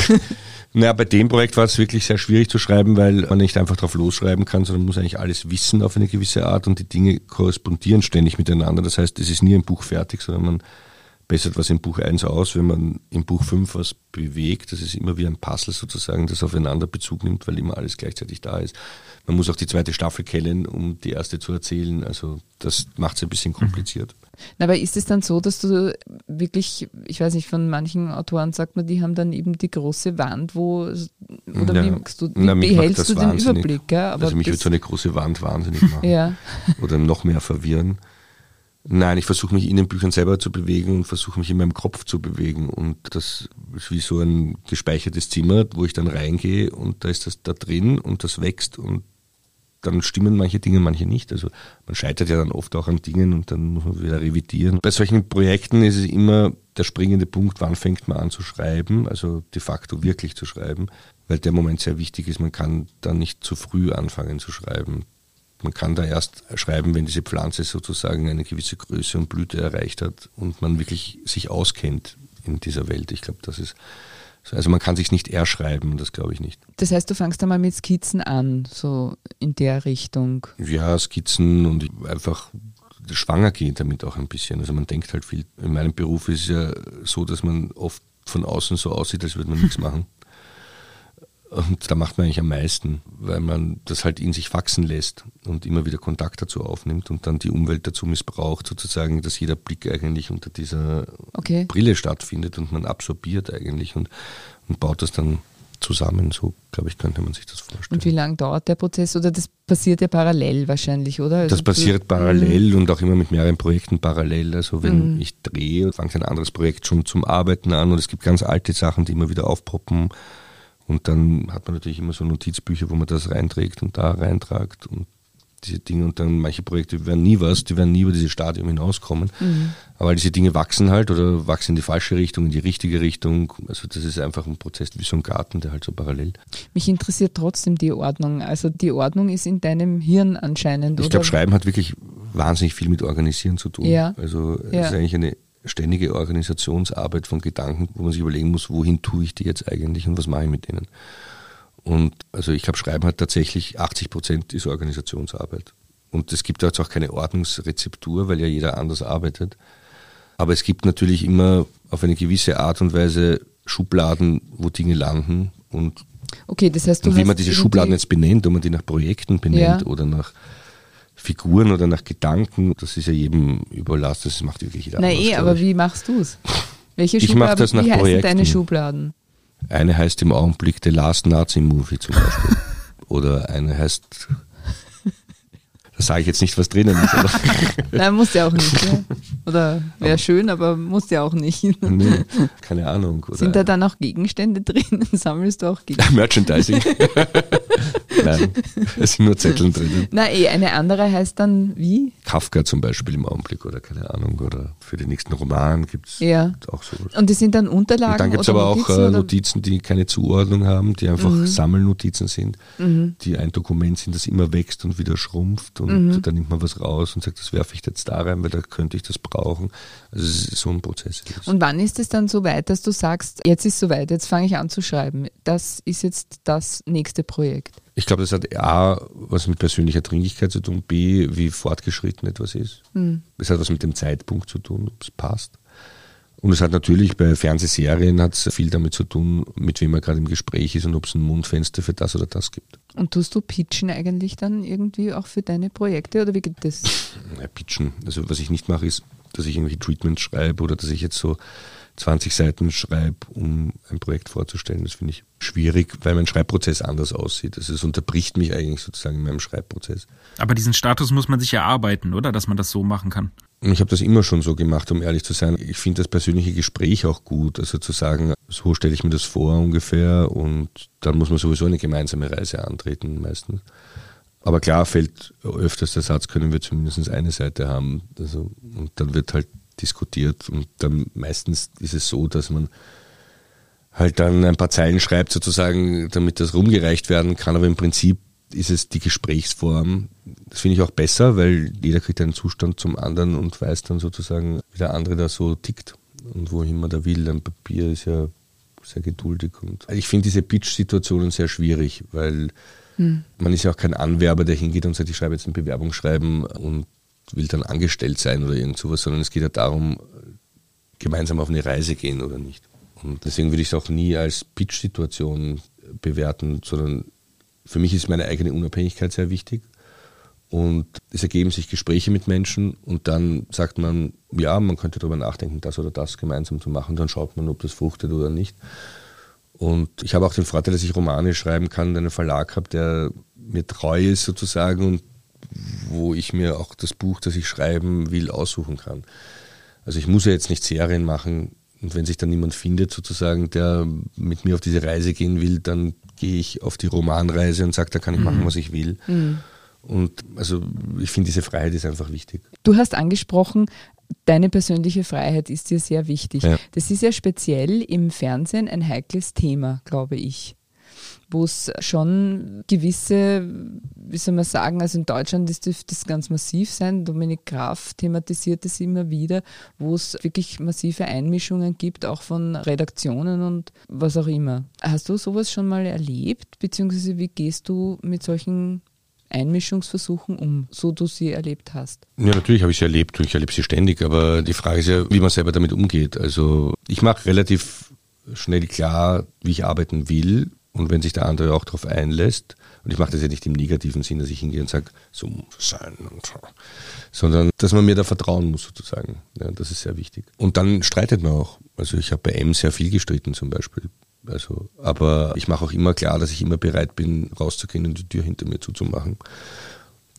[0.76, 3.76] Naja, bei dem Projekt war es wirklich sehr schwierig zu schreiben, weil man nicht einfach
[3.76, 6.88] drauf losschreiben kann, sondern man muss eigentlich alles wissen auf eine gewisse Art und die
[6.88, 8.82] Dinge korrespondieren ständig miteinander.
[8.82, 10.62] Das heißt, es ist nie ein Buch fertig, sondern man
[11.28, 14.72] bessert was in Buch 1 aus, wenn man in Buch 5 was bewegt.
[14.72, 18.40] Das ist immer wie ein Puzzle sozusagen, das aufeinander Bezug nimmt, weil immer alles gleichzeitig
[18.40, 18.74] da ist.
[19.26, 22.04] Man muss auch die zweite Staffel kennen, um die erste zu erzählen.
[22.04, 24.14] Also das macht es ein bisschen kompliziert.
[24.58, 28.52] Na, aber ist es dann so, dass du wirklich, ich weiß nicht, von manchen Autoren
[28.52, 32.32] sagt man, die haben dann eben die große Wand, wo, oder ja, wie, du, wie
[32.34, 33.90] na, behältst du den Überblick?
[33.90, 34.12] Ja?
[34.12, 36.08] Aber also mich würde so eine große Wand wahnsinnig machen.
[36.08, 36.34] ja.
[36.82, 37.98] Oder noch mehr verwirren.
[38.86, 41.72] Nein, ich versuche mich in den Büchern selber zu bewegen und versuche mich in meinem
[41.72, 42.68] Kopf zu bewegen.
[42.68, 47.26] Und das ist wie so ein gespeichertes Zimmer, wo ich dann reingehe und da ist
[47.26, 49.02] das da drin und das wächst und
[49.80, 51.32] dann stimmen manche Dinge, manche nicht.
[51.32, 51.48] Also
[51.86, 54.80] man scheitert ja dann oft auch an Dingen und dann muss man wieder revidieren.
[54.82, 59.08] Bei solchen Projekten ist es immer der springende Punkt, wann fängt man an zu schreiben,
[59.08, 60.86] also de facto wirklich zu schreiben,
[61.28, 62.40] weil der Moment sehr wichtig ist.
[62.40, 65.04] Man kann dann nicht zu früh anfangen zu schreiben.
[65.64, 70.02] Man kann da erst schreiben, wenn diese Pflanze sozusagen eine gewisse Größe und Blüte erreicht
[70.02, 73.10] hat und man wirklich sich auskennt in dieser Welt.
[73.10, 73.74] Ich glaube, das ist
[74.52, 76.60] also man kann sich nicht erschreiben, das glaube ich nicht.
[76.76, 80.46] Das heißt, du fängst einmal mit Skizzen an, so in der Richtung.
[80.58, 82.50] Ja, Skizzen und einfach
[83.10, 84.60] schwanger gehen damit auch ein bisschen.
[84.60, 85.46] Also man denkt halt viel.
[85.62, 86.72] In meinem Beruf ist es ja
[87.04, 90.06] so, dass man oft von außen so aussieht, als würde man nichts machen.
[91.54, 95.24] Und da macht man eigentlich am meisten, weil man das halt in sich wachsen lässt
[95.46, 99.54] und immer wieder Kontakt dazu aufnimmt und dann die Umwelt dazu missbraucht, sozusagen, dass jeder
[99.54, 101.64] Blick eigentlich unter dieser okay.
[101.66, 104.08] Brille stattfindet und man absorbiert eigentlich und,
[104.68, 105.38] und baut das dann
[105.78, 106.32] zusammen.
[106.32, 108.00] So, glaube ich, könnte man sich das vorstellen.
[108.00, 109.14] Und wie lange dauert der Prozess?
[109.14, 111.36] Oder das passiert ja parallel wahrscheinlich, oder?
[111.36, 112.78] Also das passiert parallel mhm.
[112.78, 114.56] und auch immer mit mehreren Projekten parallel.
[114.56, 115.20] Also wenn mhm.
[115.20, 118.72] ich drehe, fange ein anderes Projekt schon zum Arbeiten an und es gibt ganz alte
[118.72, 120.08] Sachen, die immer wieder aufpoppen
[120.86, 124.86] und dann hat man natürlich immer so Notizbücher, wo man das reinträgt und da reintragt
[124.86, 125.06] und
[125.64, 126.04] diese Dinge.
[126.04, 129.30] Und dann manche Projekte werden nie was, die werden nie über dieses Stadium hinauskommen.
[129.40, 129.70] Mhm.
[129.98, 133.52] Aber diese Dinge wachsen halt oder wachsen in die falsche Richtung, in die richtige Richtung.
[133.68, 136.32] Also das ist einfach ein Prozess wie so ein Garten, der halt so parallel.
[136.74, 138.42] Mich interessiert trotzdem die Ordnung.
[138.42, 141.00] Also die Ordnung ist in deinem Hirn anscheinend.
[141.00, 141.94] Ich glaube, Schreiben hat wirklich
[142.32, 143.86] wahnsinnig viel mit Organisieren zu tun.
[143.86, 144.14] Ja.
[144.16, 144.86] Also es ja.
[144.86, 149.34] ist eigentlich eine ständige Organisationsarbeit von Gedanken, wo man sich überlegen muss, wohin tue ich
[149.34, 150.86] die jetzt eigentlich und was mache ich mit denen.
[151.82, 155.74] Und also ich glaube, Schreiben hat tatsächlich 80 Prozent ist Organisationsarbeit.
[156.10, 159.56] Und es gibt jetzt auch keine Ordnungsrezeptur, weil ja jeder anders arbeitet.
[160.38, 165.52] Aber es gibt natürlich immer auf eine gewisse Art und Weise Schubladen, wo Dinge landen.
[165.70, 166.04] Und,
[166.46, 169.40] okay, das heißt, und wie man diese Schubladen jetzt benennt, ob man die nach Projekten
[169.40, 169.86] benennt ja.
[169.86, 170.32] oder nach
[171.14, 175.36] Figuren oder nach Gedanken, das ist ja jedem überlassen, das macht wirklich jeder Na eh,
[175.36, 176.38] aber wie machst du es?
[176.96, 178.22] Welche Schubladen, ich mach das nach wie Projekten.
[178.22, 179.14] deine Schubladen?
[179.68, 182.56] Eine heißt im Augenblick The Last Nazi Movie zum Beispiel.
[183.08, 184.28] Oder eine heißt
[186.06, 187.14] sage ich jetzt nicht, was drinnen ist.
[187.14, 187.30] Oder?
[187.92, 188.84] Nein, muss ja auch nicht.
[188.84, 189.00] Ja.
[189.46, 191.64] Oder wäre schön, aber muss ja auch nicht.
[191.94, 192.24] Nee,
[192.60, 193.24] keine Ahnung.
[193.28, 195.06] Oder Sind da dann auch Gegenstände drin?
[195.12, 196.20] Sammelst du auch Gegenstände?
[196.20, 196.80] Merchandising.
[198.24, 198.48] Nein,
[198.98, 200.08] es sind nur Zettel drin.
[200.10, 202.12] Na eh, eine andere heißt dann wie?
[202.24, 204.40] Kafka zum Beispiel im Augenblick oder keine Ahnung.
[204.40, 206.52] Oder für den nächsten Roman gibt es ja.
[206.68, 207.14] auch sowas.
[207.16, 208.12] Und die sind dann Unterlagen?
[208.12, 211.30] Und dann gibt es aber auch Notizen, äh, Notizen, die keine Zuordnung haben, die einfach
[211.30, 211.46] mhm.
[211.46, 213.16] Sammelnotizen sind, mhm.
[213.20, 216.22] die ein Dokument sind, das immer wächst und wieder schrumpft und mhm.
[216.22, 218.60] dann nimmt man was raus und sagt, das werfe ich jetzt da rein, weil da
[218.60, 219.70] könnte ich das brauchen.
[220.10, 221.22] Also es ist so ein Prozess.
[221.46, 224.26] Und wann ist es dann so weit, dass du sagst, jetzt ist es soweit, jetzt
[224.26, 225.28] fange ich an zu schreiben.
[225.44, 227.76] Das ist jetzt das nächste Projekt.
[227.94, 232.54] Ich glaube, das hat A, was mit persönlicher Dringlichkeit zu tun, B, wie fortgeschritten etwas
[232.54, 232.82] ist.
[232.92, 233.22] Mhm.
[233.38, 235.58] Es hat was mit dem Zeitpunkt zu tun, ob es passt.
[236.44, 240.18] Und es hat natürlich bei Fernsehserien hat viel damit zu tun, mit wem man gerade
[240.18, 242.78] im Gespräch ist und ob es ein Mundfenster für das oder das gibt.
[242.94, 246.82] Und tust du Pitchen eigentlich dann irgendwie auch für deine Projekte oder wie geht das?
[247.40, 247.94] Ja, pitchen.
[248.04, 251.16] Also was ich nicht mache, ist, dass ich irgendwie Treatments schreibe oder dass ich jetzt
[251.16, 251.38] so
[251.96, 254.84] 20 Seiten schreibe, um ein Projekt vorzustellen.
[254.84, 257.56] Das finde ich schwierig, weil mein Schreibprozess anders aussieht.
[257.56, 260.06] Also es unterbricht mich eigentlich sozusagen in meinem Schreibprozess.
[260.36, 262.32] Aber diesen Status muss man sich erarbeiten, oder?
[262.32, 263.30] Dass man das so machen kann.
[263.72, 265.56] Ich habe das immer schon so gemacht, um ehrlich zu sein.
[265.58, 267.58] Ich finde das persönliche Gespräch auch gut.
[267.58, 270.68] Also zu sagen, so stelle ich mir das vor ungefähr und
[271.00, 273.60] dann muss man sowieso eine gemeinsame Reise antreten meistens.
[274.42, 278.02] Aber klar fällt öfters der Satz, können wir zumindest eine Seite haben.
[278.18, 279.48] Also, und dann wird halt
[279.80, 282.68] diskutiert und dann meistens ist es so, dass man
[283.92, 288.18] halt dann ein paar Zeilen schreibt sozusagen, damit das rumgereicht werden kann, aber im Prinzip
[288.54, 290.08] ist es die Gesprächsform.
[290.48, 293.98] Das finde ich auch besser, weil jeder kriegt einen Zustand zum anderen und weiß dann
[293.98, 295.94] sozusagen, wie der andere da so tickt
[296.32, 297.28] und wohin man da will.
[297.28, 298.28] Ein Papier ist ja
[298.82, 299.52] sehr geduldig.
[299.62, 302.48] Und ich finde diese Pitch-Situationen sehr schwierig, weil
[302.96, 303.24] hm.
[303.38, 306.44] man ist ja auch kein Anwerber, der hingeht und sagt, ich schreibe jetzt ein Bewerbungsschreiben
[306.44, 306.86] und
[307.32, 309.98] will dann angestellt sein oder irgend sowas, sondern es geht ja darum,
[310.98, 312.68] gemeinsam auf eine Reise gehen oder nicht.
[313.02, 315.60] Und deswegen würde ich es auch nie als Pitch-Situation
[316.00, 317.04] bewerten, sondern
[317.64, 319.62] für mich ist meine eigene Unabhängigkeit sehr wichtig.
[320.50, 325.16] Und es ergeben sich Gespräche mit Menschen und dann sagt man, ja, man könnte darüber
[325.16, 326.96] nachdenken, das oder das gemeinsam zu machen.
[326.96, 328.56] Dann schaut man, ob das fruchtet oder nicht.
[329.54, 333.10] Und ich habe auch den Vorteil, dass ich Romane schreiben kann, einen Verlag habe, der
[333.36, 335.02] mir treu ist sozusagen und
[335.88, 339.04] wo ich mir auch das Buch, das ich schreiben will, aussuchen kann.
[339.84, 343.50] Also ich muss ja jetzt nicht Serien machen, und wenn sich dann niemand findet, sozusagen,
[343.50, 347.74] der mit mir auf diese Reise gehen will, dann gehe ich auf die Romanreise und
[347.74, 348.26] sage, da kann ich mhm.
[348.26, 348.96] machen, was ich will.
[349.06, 349.40] Mhm.
[349.82, 350.62] Und also
[350.98, 352.40] ich finde, diese Freiheit ist einfach wichtig.
[352.62, 353.66] Du hast angesprochen,
[354.24, 356.42] deine persönliche Freiheit ist dir sehr wichtig.
[356.42, 356.58] Ja.
[356.72, 360.56] Das ist ja speziell im Fernsehen ein heikles Thema, glaube ich
[361.34, 363.46] wo es schon gewisse,
[363.96, 367.04] wie soll man sagen, also in Deutschland ist das ganz massiv sein.
[367.04, 369.42] Dominik Graf thematisiert es immer wieder,
[369.78, 374.64] wo es wirklich massive Einmischungen gibt, auch von Redaktionen und was auch immer.
[374.80, 378.80] Hast du sowas schon mal erlebt, beziehungsweise wie gehst du mit solchen
[379.28, 382.06] Einmischungsversuchen um, so du sie erlebt hast?
[382.16, 384.86] Ja, natürlich habe ich sie erlebt und ich erlebe sie ständig, aber die Frage ist
[384.86, 386.16] ja, wie man selber damit umgeht.
[386.16, 387.92] Also ich mache relativ
[388.34, 392.92] schnell klar, wie ich arbeiten will und wenn sich der andere auch darauf einlässt, und
[392.92, 395.44] ich mache das ja nicht im negativen Sinn, dass ich hingehe und sage, so muss
[395.56, 395.96] es sein,
[397.12, 399.22] sondern dass man mir da vertrauen muss sozusagen.
[399.38, 400.24] Ja, das ist sehr wichtig.
[400.36, 401.58] Und dann streitet man auch.
[401.76, 403.88] Also ich habe bei M sehr viel gestritten zum Beispiel.
[404.26, 408.08] Also, aber ich mache auch immer klar, dass ich immer bereit bin, rauszugehen und die
[408.08, 409.16] Tür hinter mir zuzumachen.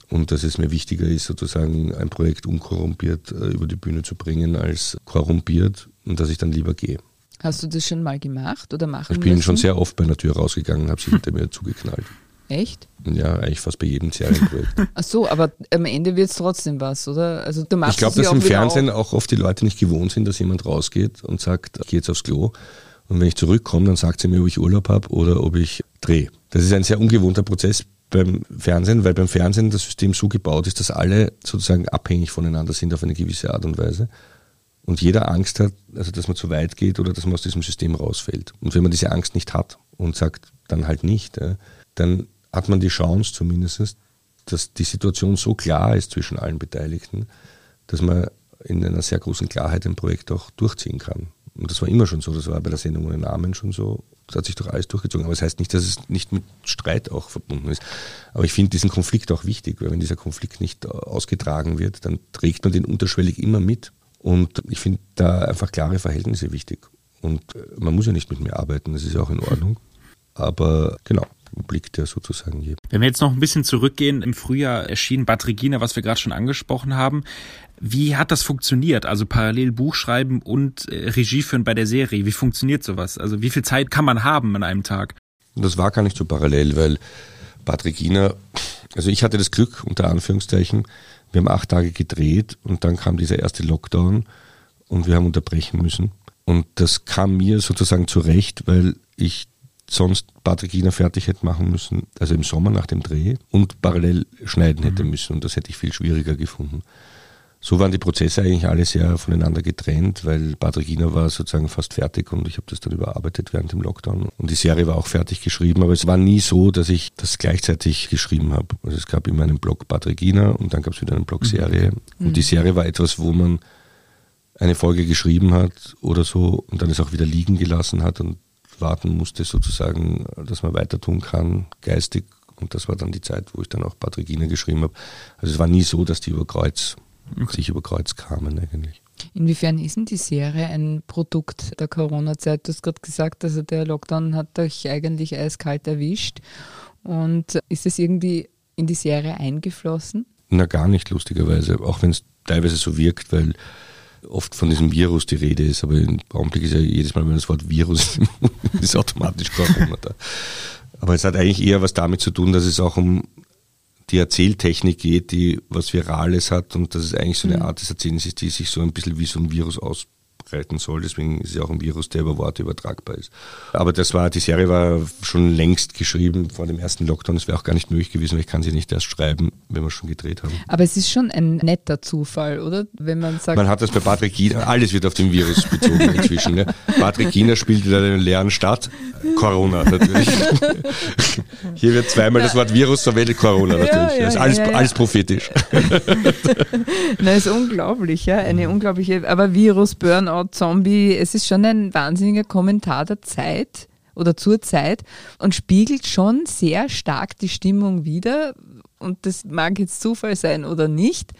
[0.09, 4.15] Und dass es mir wichtiger ist, sozusagen ein Projekt unkorrumpiert äh, über die Bühne zu
[4.15, 6.99] bringen, als korrumpiert und dass ich dann lieber gehe.
[7.41, 9.43] Hast du das schon mal gemacht oder machen Ich bin müssen?
[9.43, 12.06] schon sehr oft bei einer Tür rausgegangen und habe sie hinter mir zugeknallt.
[12.48, 12.88] Echt?
[13.12, 14.69] Ja, eigentlich fast bei jedem Serienprojekt.
[14.93, 17.43] Ach so, aber am Ende wird es trotzdem was, oder?
[17.43, 20.26] Also du machst ich glaube, dass im Fernsehen auch oft die Leute nicht gewohnt sind,
[20.26, 22.52] dass jemand rausgeht und sagt, ich gehe jetzt aufs Klo.
[23.08, 25.84] Und wenn ich zurückkomme, dann sagt sie mir, ob ich Urlaub habe oder ob ich
[26.02, 26.30] drehe.
[26.52, 30.67] Das ist ein sehr ungewohnter Prozess beim Fernsehen, weil beim Fernsehen das System so gebaut
[30.67, 34.08] ist, dass alle sozusagen abhängig voneinander sind auf eine gewisse Art und Weise.
[34.86, 37.63] Und jeder Angst hat, also dass man zu weit geht oder dass man aus diesem
[37.63, 38.54] System rausfällt.
[38.62, 41.39] Und wenn man diese Angst nicht hat und sagt, dann halt nicht,
[41.95, 43.98] dann hat man die Chance zumindest,
[44.45, 47.28] dass die Situation so klar ist zwischen allen Beteiligten,
[47.88, 48.28] dass man
[48.63, 51.28] in einer sehr großen Klarheit ein Projekt auch durchziehen kann.
[51.56, 54.04] Und das war immer schon so, das war bei der Sendung ohne Namen schon so.
[54.28, 55.26] Das hat sich doch alles durchgezogen.
[55.26, 57.82] Aber das heißt nicht, dass es nicht mit Streit auch verbunden ist.
[58.34, 62.19] Aber ich finde diesen Konflikt auch wichtig, weil wenn dieser Konflikt nicht ausgetragen wird, dann
[62.34, 63.93] trägt man den unterschwellig immer mit.
[64.25, 66.88] Und ich finde da einfach klare Verhältnisse wichtig.
[67.21, 69.79] Und äh, man muss ja nicht mit mir arbeiten, das ist ja auch in Ordnung.
[70.33, 71.27] Aber genau,
[71.67, 72.75] Blick, der sozusagen hier.
[72.89, 76.19] Wenn wir jetzt noch ein bisschen zurückgehen, im Frühjahr erschien Bad Regina, was wir gerade
[76.19, 77.23] schon angesprochen haben.
[77.79, 79.05] Wie hat das funktioniert?
[79.05, 82.25] Also parallel Buch schreiben und äh, Regie führen bei der Serie.
[82.25, 83.19] Wie funktioniert sowas?
[83.19, 85.13] Also wie viel Zeit kann man haben an einem Tag?
[85.55, 86.97] Das war gar nicht so parallel, weil
[87.63, 88.33] Bad Regina,
[88.95, 90.88] also ich hatte das Glück, unter Anführungszeichen,
[91.31, 94.25] wir haben acht Tage gedreht und dann kam dieser erste Lockdown
[94.88, 96.11] und wir haben unterbrechen müssen.
[96.45, 99.47] Und das kam mir sozusagen zurecht, weil ich
[99.89, 104.25] sonst Patrick Wiener fertig hätte machen müssen, also im Sommer nach dem Dreh und parallel
[104.45, 105.11] schneiden hätte mhm.
[105.11, 106.81] müssen und das hätte ich viel schwieriger gefunden.
[107.67, 111.95] So waren die Prozesse eigentlich alle sehr voneinander getrennt, weil Patrick Wiener war sozusagen fast
[111.95, 114.30] fertig und ich habe das dann überarbeitet während dem Lockdown.
[114.38, 117.39] Und die Serie war auch fertig geschrieben, aber es war nie so, dass ich das
[117.39, 118.67] gleichzeitig geschrieben habe.
[118.84, 121.41] Also es gab immer einen Blog Patrick Wiener und dann gab es wieder einen Blog
[121.41, 121.47] mhm.
[121.47, 121.91] Serie.
[122.19, 122.28] Mhm.
[122.28, 123.58] Und die Serie war etwas, wo man
[124.60, 128.38] eine Folge geschrieben hat oder so und dann es auch wieder liegen gelassen hat und
[128.78, 132.25] warten musste, sozusagen, dass man weiter tun kann, geistig.
[132.58, 134.93] Und das war dann die Zeit, wo ich dann auch Ine geschrieben habe.
[135.38, 136.95] Also es war nie so, dass die über Kreuz,
[137.39, 137.55] okay.
[137.55, 139.01] sich über Kreuz kamen eigentlich.
[139.33, 142.67] Inwiefern ist denn die Serie ein Produkt der Corona-Zeit?
[142.67, 146.39] Du hast gerade gesagt, also der Lockdown hat euch eigentlich eiskalt erwischt.
[147.03, 150.25] Und ist es irgendwie in die Serie eingeflossen?
[150.49, 151.79] Na, gar nicht, lustigerweise.
[151.79, 153.53] Auch wenn es teilweise so wirkt, weil
[154.27, 157.35] oft von diesem Virus die Rede ist, aber im Augenblick ist ja jedes Mal, wenn
[157.35, 158.19] das Wort Virus
[158.81, 160.11] ist automatisch Corona da.
[160.99, 163.23] Aber es hat eigentlich eher was damit zu tun, dass es auch um
[164.15, 167.63] die Erzähltechnik geht, die was Virales hat und dass es eigentlich so eine mhm.
[167.63, 170.08] Art des Erzählens ist, die sich so ein bisschen wie so ein Virus aus,
[170.45, 171.01] breiten soll.
[171.01, 173.31] Deswegen ist es auch ein Virus, der über Worte übertragbar ist.
[173.73, 177.36] Aber das war, die Serie war schon längst geschrieben vor dem ersten Lockdown.
[177.36, 179.84] Es wäre auch gar nicht möglich gewesen, weil ich kann sie nicht erst schreiben, wenn
[179.84, 180.53] wir schon gedreht haben.
[180.67, 182.86] Aber es ist schon ein netter Zufall, oder?
[182.93, 183.58] Wenn man sagt.
[183.58, 186.55] Man hat das bei Patrick Giener, alles wird auf den Virus bezogen inzwischen.
[186.55, 186.65] Ne?
[186.99, 188.89] Patrick Giener spielt in einer leeren Stadt.
[189.36, 190.29] Corona natürlich.
[191.75, 193.93] Hier wird zweimal das Wort Virus verwendet, Corona natürlich.
[193.93, 195.49] Ja, ja, das ist alles, ja, alles prophetisch.
[197.19, 198.38] Na, ist unglaublich, ja.
[198.38, 204.38] Eine unglaubliche, aber Virus, Burnout, Zombie, es ist schon ein wahnsinniger Kommentar der Zeit oder
[204.38, 205.04] zur Zeit
[205.39, 208.56] und spiegelt schon sehr stark die Stimmung wider.
[209.00, 211.34] Und das mag jetzt Zufall sein oder nicht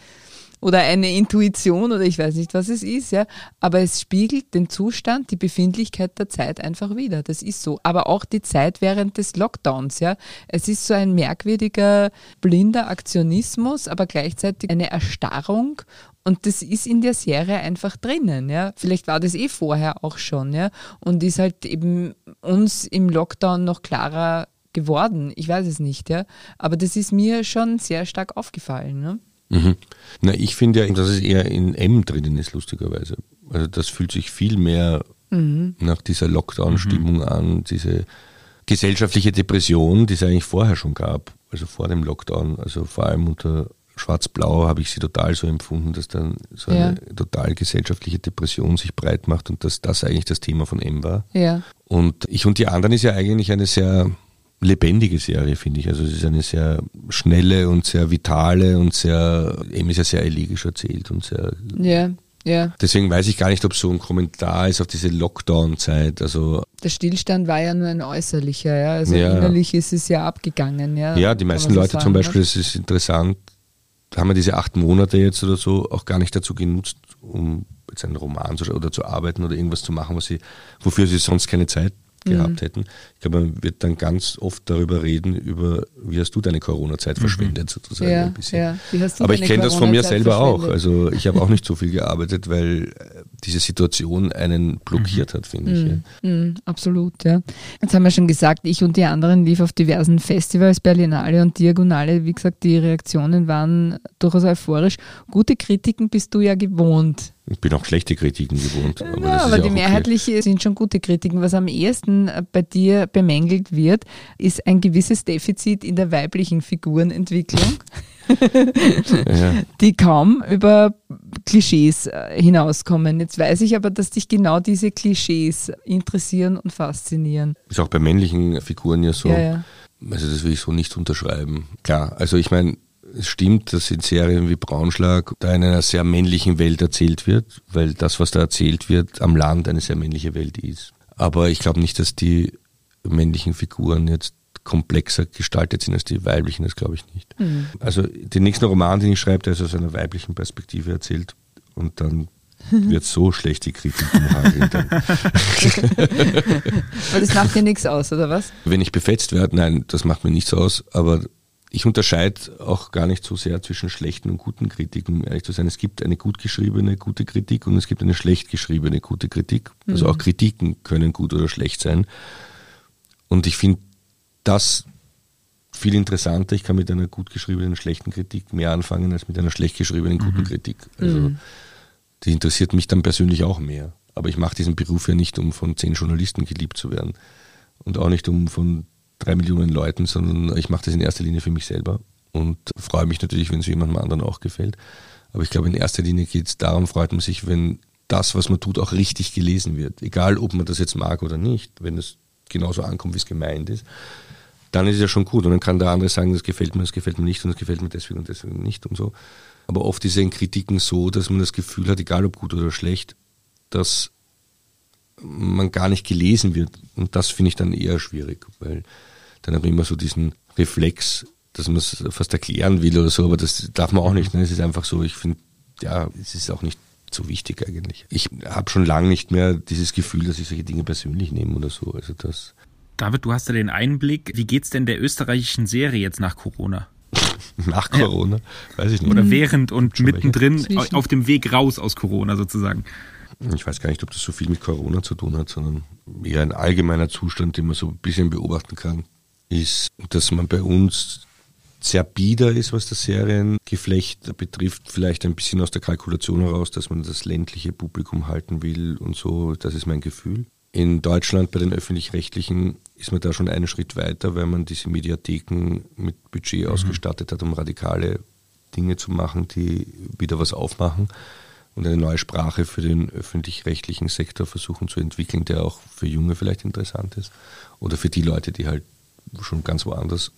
[0.60, 3.26] oder eine Intuition oder ich weiß nicht, was es ist, ja.
[3.60, 7.22] Aber es spiegelt den Zustand, die Befindlichkeit der Zeit einfach wieder.
[7.22, 7.78] Das ist so.
[7.82, 10.16] Aber auch die Zeit während des Lockdowns, ja.
[10.48, 15.82] Es ist so ein merkwürdiger, blinder Aktionismus, aber gleichzeitig eine Erstarrung
[16.26, 18.72] und das ist in der Serie einfach drinnen, ja.
[18.76, 20.70] Vielleicht war das eh vorher auch schon, ja.
[20.98, 25.32] Und ist halt eben uns im Lockdown noch klarer geworden.
[25.36, 26.24] Ich weiß es nicht, ja.
[26.58, 29.20] Aber das ist mir schon sehr stark aufgefallen, ne?
[29.50, 29.76] Mhm.
[30.20, 33.18] Na, ich finde ja, dass es eher in M drinnen ist, lustigerweise.
[33.48, 35.76] Also das fühlt sich viel mehr mhm.
[35.78, 37.22] nach dieser Lockdown-Stimmung mhm.
[37.22, 38.04] an, diese
[38.66, 43.28] gesellschaftliche Depression, die es eigentlich vorher schon gab, also vor dem Lockdown, also vor allem
[43.28, 47.14] unter Schwarz-Blau habe ich sie total so empfunden, dass dann so eine ja.
[47.14, 51.24] total gesellschaftliche Depression sich breit macht und dass das eigentlich das Thema von M war.
[51.32, 51.62] Ja.
[51.84, 54.10] Und Ich und die anderen ist ja eigentlich eine sehr
[54.60, 55.88] lebendige Serie, finde ich.
[55.88, 60.24] Also es ist eine sehr schnelle und sehr vitale und sehr, eben ist ja sehr
[60.24, 61.52] elegisch erzählt und sehr.
[61.78, 62.10] Ja.
[62.44, 62.72] Ja.
[62.80, 66.22] Deswegen weiß ich gar nicht, ob so ein Kommentar ist auf diese Lockdown-Zeit.
[66.22, 68.92] Also der Stillstand war ja nur ein äußerlicher, ja.
[68.92, 69.36] Also ja.
[69.36, 71.16] innerlich ist es ja abgegangen, ja.
[71.16, 73.36] Ja, die meisten so Leute sagen, zum Beispiel, es ist interessant,
[74.16, 78.04] haben wir diese acht Monate jetzt oder so auch gar nicht dazu genutzt, um jetzt
[78.04, 80.38] einen Roman zu, oder zu arbeiten oder irgendwas zu machen, was sie,
[80.80, 81.92] wofür sie sonst keine Zeit
[82.26, 82.58] gehabt mhm.
[82.58, 82.84] hätten.
[83.14, 87.16] Ich glaube, man wird dann ganz oft darüber reden, über wie hast du deine Corona-Zeit
[87.16, 87.20] mhm.
[87.20, 88.58] verschwendet, sozusagen ja, ein bisschen.
[88.58, 88.78] Ja.
[89.20, 90.64] Aber ich kenne das von mir selber auch.
[90.64, 92.92] Also ich habe auch nicht so viel gearbeitet, weil
[93.46, 95.84] diese Situation einen blockiert hat, finde ich.
[95.84, 96.02] Mhm.
[96.22, 96.30] Ja.
[96.30, 97.40] Mhm, absolut, ja.
[97.80, 101.58] Jetzt haben wir schon gesagt, ich und die anderen lief auf diversen Festivals, Berlinale und
[101.58, 102.24] Diagonale.
[102.24, 104.96] Wie gesagt, die Reaktionen waren durchaus euphorisch.
[105.30, 107.32] Gute Kritiken bist du ja gewohnt.
[107.48, 109.02] Ich bin auch schlechte Kritiken gewohnt.
[109.02, 109.70] Aber, ja, aber die okay.
[109.70, 111.40] mehrheitliche sind schon gute Kritiken.
[111.40, 114.04] Was am ehesten bei dir bemängelt wird,
[114.36, 117.62] ist ein gewisses Defizit in der weiblichen Figurenentwicklung.
[119.28, 119.54] ja.
[119.80, 120.94] die kaum über
[121.44, 123.20] Klischees äh, hinauskommen.
[123.20, 127.54] Jetzt weiß ich aber, dass dich genau diese Klischees interessieren und faszinieren.
[127.68, 129.28] Ist auch bei männlichen Figuren ja so.
[129.28, 129.64] Ja, ja.
[130.10, 131.68] Also das will ich so nicht unterschreiben.
[131.82, 132.76] Klar, also ich meine,
[133.16, 137.62] es stimmt, dass in Serien wie Braunschlag da in einer sehr männlichen Welt erzählt wird,
[137.68, 140.92] weil das, was da erzählt wird, am Land eine sehr männliche Welt ist.
[141.16, 142.52] Aber ich glaube nicht, dass die
[143.04, 144.34] männlichen Figuren jetzt
[144.66, 147.38] komplexer gestaltet sind als die weiblichen, das glaube ich nicht.
[147.40, 147.68] Mhm.
[147.80, 151.34] Also den nächsten Roman, den ich schreibe, der ist aus einer weiblichen Perspektive erzählt
[151.74, 152.28] und dann
[152.70, 154.70] wird so schlecht die Kritiken hageln.
[157.12, 158.52] Weil das macht dir nichts aus, oder was?
[158.64, 161.20] Wenn ich befetzt werde, nein, das macht mir nichts aus, aber
[161.70, 165.66] ich unterscheide auch gar nicht so sehr zwischen schlechten und guten Kritiken, ehrlich zu sein.
[165.66, 169.70] Es gibt eine gut geschriebene gute Kritik und es gibt eine schlecht geschriebene gute Kritik.
[169.86, 170.10] Also mhm.
[170.10, 172.06] auch Kritiken können gut oder schlecht sein.
[173.28, 173.80] Und ich finde
[174.46, 174.84] das
[175.72, 176.56] viel interessanter.
[176.56, 180.18] Ich kann mit einer gut geschriebenen schlechten Kritik mehr anfangen als mit einer schlecht geschriebenen
[180.18, 180.44] guten mhm.
[180.44, 180.78] Kritik.
[180.98, 181.38] Also mhm.
[182.22, 183.92] die interessiert mich dann persönlich auch mehr.
[184.14, 187.12] Aber ich mache diesen Beruf ja nicht, um von zehn Journalisten geliebt zu werden.
[187.84, 188.86] Und auch nicht, um von
[189.18, 192.00] drei Millionen Leuten, sondern ich mache das in erster Linie für mich selber
[192.32, 194.76] und freue mich natürlich, wenn es jemandem anderen auch gefällt.
[195.32, 198.48] Aber ich glaube, in erster Linie geht es darum, freut man sich, wenn das, was
[198.48, 200.00] man tut, auch richtig gelesen wird.
[200.02, 203.70] Egal, ob man das jetzt mag oder nicht, wenn es genauso ankommt, wie es gemeint
[203.70, 203.84] ist,
[204.72, 205.44] dann ist es ja schon gut.
[205.44, 207.58] Und dann kann der andere sagen, das gefällt mir, das gefällt mir nicht und das
[207.58, 209.12] gefällt mir deswegen und deswegen nicht und so.
[209.66, 212.54] Aber oft ist es in Kritiken so, dass man das Gefühl hat, egal ob gut
[212.54, 213.16] oder schlecht,
[213.70, 214.10] dass
[215.20, 216.70] man gar nicht gelesen wird.
[216.94, 218.82] Und das finde ich dann eher schwierig, weil
[219.42, 223.24] dann habe ich immer so diesen Reflex, dass man es fast erklären will oder so,
[223.24, 224.34] aber das darf man auch nicht.
[224.34, 224.42] Ne?
[224.42, 225.38] Es ist einfach so, ich finde,
[225.82, 226.78] ja, es ist auch nicht
[227.14, 228.06] so wichtig eigentlich.
[228.10, 231.70] Ich habe schon lange nicht mehr dieses Gefühl, dass ich solche Dinge persönlich nehme oder
[231.70, 231.92] so.
[231.92, 232.54] Also das.
[232.96, 234.32] David, du hast ja den Einblick.
[234.34, 236.88] Wie geht's denn der österreichischen Serie jetzt nach Corona?
[237.56, 238.36] nach Corona?
[238.36, 238.78] Ja.
[238.78, 239.10] Weiß ich nicht.
[239.10, 242.84] Oder während und mittendrin auf dem Weg raus aus Corona sozusagen.
[243.54, 245.84] Ich weiß gar nicht, ob das so viel mit Corona zu tun hat, sondern
[246.24, 249.04] eher ein allgemeiner Zustand, den man so ein bisschen beobachten kann,
[249.48, 251.26] ist, dass man bei uns
[251.86, 256.90] sehr bieder ist, was das Seriengeflecht betrifft, vielleicht ein bisschen aus der Kalkulation heraus, dass
[256.90, 260.46] man das ländliche Publikum halten will und so, das ist mein Gefühl.
[260.72, 264.90] In Deutschland bei den öffentlich-rechtlichen ist man da schon einen Schritt weiter, weil man diese
[264.90, 266.72] Mediatheken mit Budget mhm.
[266.72, 268.20] ausgestattet hat, um radikale
[268.76, 269.86] Dinge zu machen, die
[270.18, 271.08] wieder was aufmachen
[271.74, 276.34] und eine neue Sprache für den öffentlich-rechtlichen Sektor versuchen zu entwickeln, der auch für Junge
[276.34, 277.32] vielleicht interessant ist
[277.78, 278.82] oder für die Leute, die halt
[279.40, 280.32] schon ganz woanders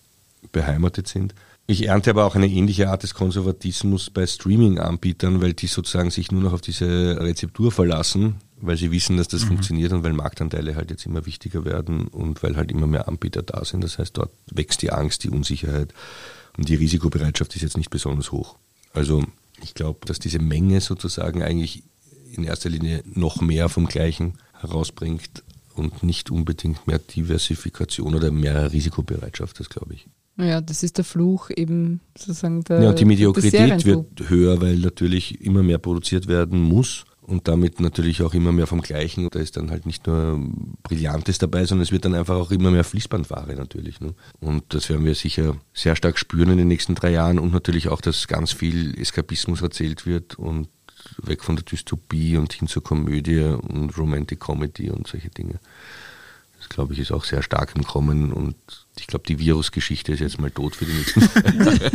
[0.52, 1.34] beheimatet sind.
[1.66, 6.32] Ich ernte aber auch eine ähnliche Art des Konservatismus bei Streaming-Anbietern, weil die sozusagen sich
[6.32, 9.48] nur noch auf diese Rezeptur verlassen, weil sie wissen, dass das mhm.
[9.48, 13.42] funktioniert und weil Marktanteile halt jetzt immer wichtiger werden und weil halt immer mehr Anbieter
[13.42, 13.84] da sind.
[13.84, 15.92] Das heißt, dort wächst die Angst, die Unsicherheit
[16.56, 18.56] und die Risikobereitschaft ist jetzt nicht besonders hoch.
[18.94, 19.24] Also
[19.62, 21.82] ich glaube, dass diese Menge sozusagen eigentlich
[22.32, 25.42] in erster Linie noch mehr vom Gleichen herausbringt
[25.74, 30.06] und nicht unbedingt mehr Diversifikation oder mehr Risikobereitschaft, das glaube ich.
[30.38, 32.82] Ja, das ist der Fluch eben sozusagen der.
[32.82, 38.22] Ja, die Mediokrität wird höher, weil natürlich immer mehr produziert werden muss und damit natürlich
[38.22, 39.28] auch immer mehr vom Gleichen.
[39.30, 40.40] Da ist dann halt nicht nur
[40.84, 44.00] Brillantes dabei, sondern es wird dann einfach auch immer mehr Fließbandware natürlich.
[44.00, 44.14] Ne?
[44.40, 47.88] Und das werden wir sicher sehr stark spüren in den nächsten drei Jahren und natürlich
[47.88, 50.68] auch, dass ganz viel Eskapismus erzählt wird und
[51.22, 55.60] weg von der Dystopie und hin zur Komödie und Romantic Comedy und solche Dinge.
[56.58, 58.56] Das glaube ich ist auch sehr stark im Kommen und
[59.00, 61.90] ich glaube, die Virusgeschichte ist jetzt mal tot für die nächsten Jahre.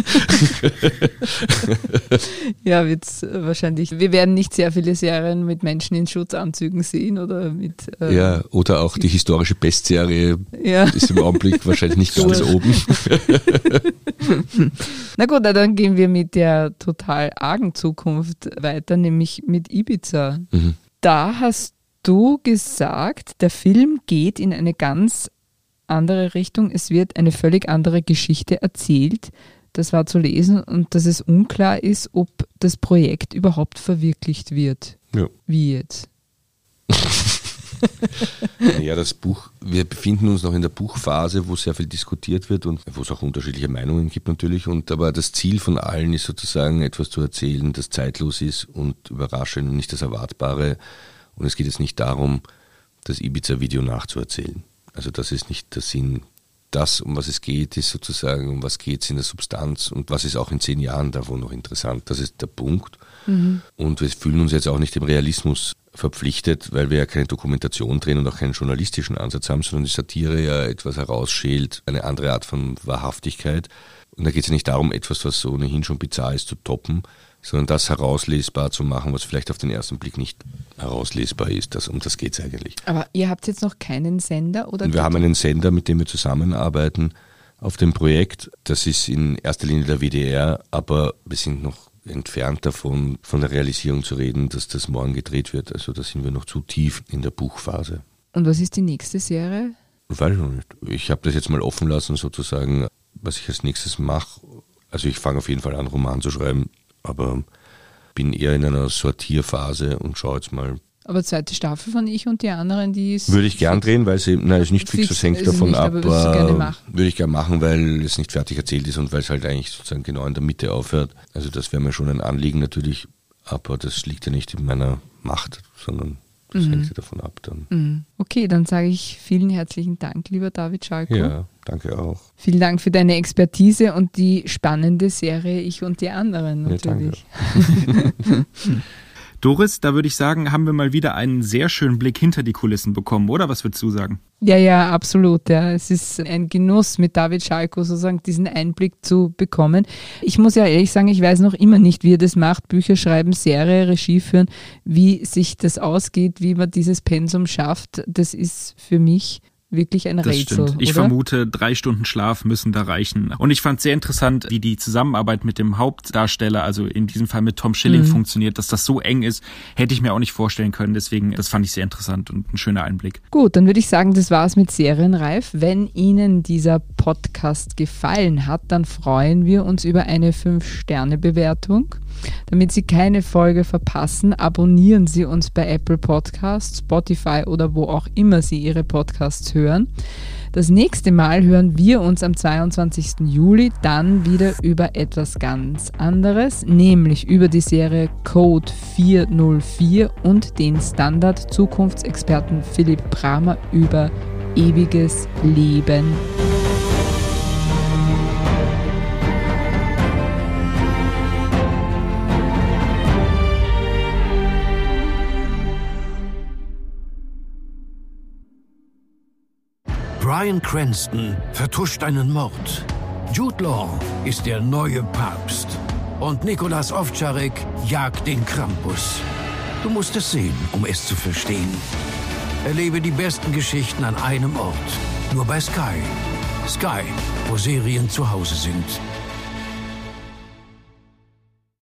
[2.63, 3.99] ja, wird wahrscheinlich.
[3.99, 7.91] Wir werden nicht sehr viele Serien mit Menschen in Schutzanzügen sehen oder mit.
[8.01, 10.85] Äh, ja, oder auch die historische Bestserie ja.
[10.85, 12.73] ist im Augenblick wahrscheinlich nicht ganz oben.
[15.17, 20.39] Na gut, dann gehen wir mit der total argen Zukunft weiter, nämlich mit Ibiza.
[20.51, 20.75] Mhm.
[21.01, 25.31] Da hast du gesagt, der Film geht in eine ganz
[25.87, 26.71] andere Richtung.
[26.71, 29.31] Es wird eine völlig andere Geschichte erzählt.
[29.73, 34.97] Das war zu lesen und dass es unklar ist, ob das Projekt überhaupt verwirklicht wird.
[35.15, 35.27] Ja.
[35.47, 36.09] Wie jetzt?
[38.81, 42.67] ja, das Buch, wir befinden uns noch in der Buchphase, wo sehr viel diskutiert wird
[42.67, 44.67] und wo es auch unterschiedliche Meinungen gibt natürlich.
[44.67, 49.09] Und aber das Ziel von allen ist sozusagen etwas zu erzählen, das zeitlos ist und
[49.09, 50.77] überraschend und nicht das Erwartbare.
[51.35, 52.41] Und es geht jetzt nicht darum,
[53.03, 54.63] das Ibiza-Video nachzuerzählen.
[54.93, 56.21] Also das ist nicht der Sinn.
[56.71, 60.09] Das, um was es geht, ist sozusagen, um was geht es in der Substanz und
[60.09, 62.09] was ist auch in zehn Jahren davon noch interessant.
[62.09, 62.97] Das ist der Punkt.
[63.27, 63.61] Mhm.
[63.75, 67.99] Und wir fühlen uns jetzt auch nicht dem Realismus verpflichtet, weil wir ja keine Dokumentation
[67.99, 72.31] drehen und auch keinen journalistischen Ansatz haben, sondern die Satire ja etwas herausschält, eine andere
[72.33, 73.69] Art von Wahrhaftigkeit,
[74.15, 77.03] Und da geht es ja nicht darum, etwas, was ohnehin schon bizarr ist, zu toppen,
[77.43, 80.43] sondern das herauslesbar zu machen, was vielleicht auf den ersten Blick nicht
[80.77, 81.75] herauslesbar ist.
[81.75, 82.75] Das, um das geht es eigentlich.
[82.85, 84.91] Aber ihr habt jetzt noch keinen Sender oder?
[84.91, 87.13] Wir haben einen Sender, mit dem wir zusammenarbeiten
[87.59, 88.49] auf dem Projekt.
[88.63, 93.51] Das ist in erster Linie der WDR, aber wir sind noch entfernt davon, von der
[93.51, 95.71] Realisierung zu reden, dass das morgen gedreht wird.
[95.73, 98.01] Also da sind wir noch zu tief in der Buchphase.
[98.33, 99.71] Und was ist die nächste Serie?
[100.09, 100.67] Weiß ich noch nicht.
[100.87, 104.41] Ich habe das jetzt mal offen lassen, sozusagen, was ich als nächstes mache.
[104.89, 106.69] Also ich fange auf jeden Fall an, Roman zu schreiben,
[107.03, 107.43] aber
[108.15, 110.77] bin eher in einer Sortierphase und schaue jetzt mal.
[111.05, 113.31] Aber zweite Staffel von Ich und die anderen, die ist.
[113.31, 115.93] Würde ich gern drehen, weil sie, nein, ist nicht fix, das hängt davon nicht, ab.
[115.93, 119.45] Aber würde ich gern machen, weil es nicht fertig erzählt ist und weil es halt
[119.45, 121.13] eigentlich sozusagen genau in der Mitte aufhört.
[121.33, 123.07] Also das wäre mir schon ein Anliegen natürlich,
[123.43, 126.17] aber das liegt ja nicht in meiner Macht, sondern
[126.51, 126.71] das mhm.
[126.71, 127.67] hängt ja davon ab dann.
[127.69, 128.05] Mhm.
[128.17, 131.15] Okay, dann sage ich vielen herzlichen Dank, lieber David Schalko.
[131.15, 132.19] Ja, danke auch.
[132.35, 137.25] Vielen Dank für deine Expertise und die spannende Serie Ich und die anderen natürlich.
[138.25, 138.45] Ja,
[139.43, 142.53] Doris, da würde ich sagen, haben wir mal wieder einen sehr schönen Blick hinter die
[142.53, 143.49] Kulissen bekommen, oder?
[143.49, 144.21] Was würdest du sagen?
[144.39, 145.49] Ja, ja, absolut.
[145.49, 145.73] Ja.
[145.73, 149.85] Es ist ein Genuss, mit David Schalko sozusagen diesen Einblick zu bekommen.
[150.21, 152.69] Ich muss ja ehrlich sagen, ich weiß noch immer nicht, wie er das macht.
[152.69, 154.47] Bücher schreiben, Serie, Regie führen,
[154.85, 158.01] wie sich das ausgeht, wie man dieses Pensum schafft.
[158.07, 159.41] Das ist für mich
[159.73, 160.67] wirklich ein das Rätsel.
[160.67, 160.81] Stimmt.
[160.81, 161.01] Ich oder?
[161.01, 163.33] vermute, drei Stunden Schlaf müssen da reichen.
[163.37, 167.41] Und ich fand sehr interessant, wie die Zusammenarbeit mit dem Hauptdarsteller, also in diesem Fall
[167.41, 168.07] mit Tom Schilling, mhm.
[168.07, 168.57] funktioniert.
[168.57, 169.43] Dass das so eng ist,
[169.75, 170.93] hätte ich mir auch nicht vorstellen können.
[170.93, 173.21] Deswegen, das fand ich sehr interessant und ein schöner Einblick.
[173.31, 175.49] Gut, dann würde ich sagen, das war's mit Serienreif.
[175.53, 181.95] Wenn Ihnen dieser Podcast gefallen hat, dann freuen wir uns über eine 5-Sterne-Bewertung.
[182.45, 188.07] Damit Sie keine Folge verpassen, abonnieren Sie uns bei Apple Podcasts, Spotify oder wo auch
[188.15, 189.89] immer Sie Ihre Podcasts hören.
[190.53, 193.15] Das nächste Mal hören wir uns am 22.
[193.25, 200.79] Juli dann wieder über etwas ganz anderes, nämlich über die Serie Code 404 und den
[200.79, 204.09] Standard-Zukunftsexperten Philipp Bramer über
[204.55, 206.05] ewiges Leben.
[220.43, 222.83] Brian Cranston vertuscht einen Mord.
[223.31, 225.69] Jude Law ist der neue Papst.
[226.19, 227.53] Und Nikolas Ovtcharek
[227.87, 229.21] jagt den Krampus.
[229.83, 231.73] Du musst es sehen, um es zu verstehen.
[232.65, 234.75] Erlebe die besten Geschichten an einem Ort.
[235.33, 235.95] Nur bei Sky.
[236.67, 237.03] Sky,
[237.47, 238.99] wo Serien zu Hause sind.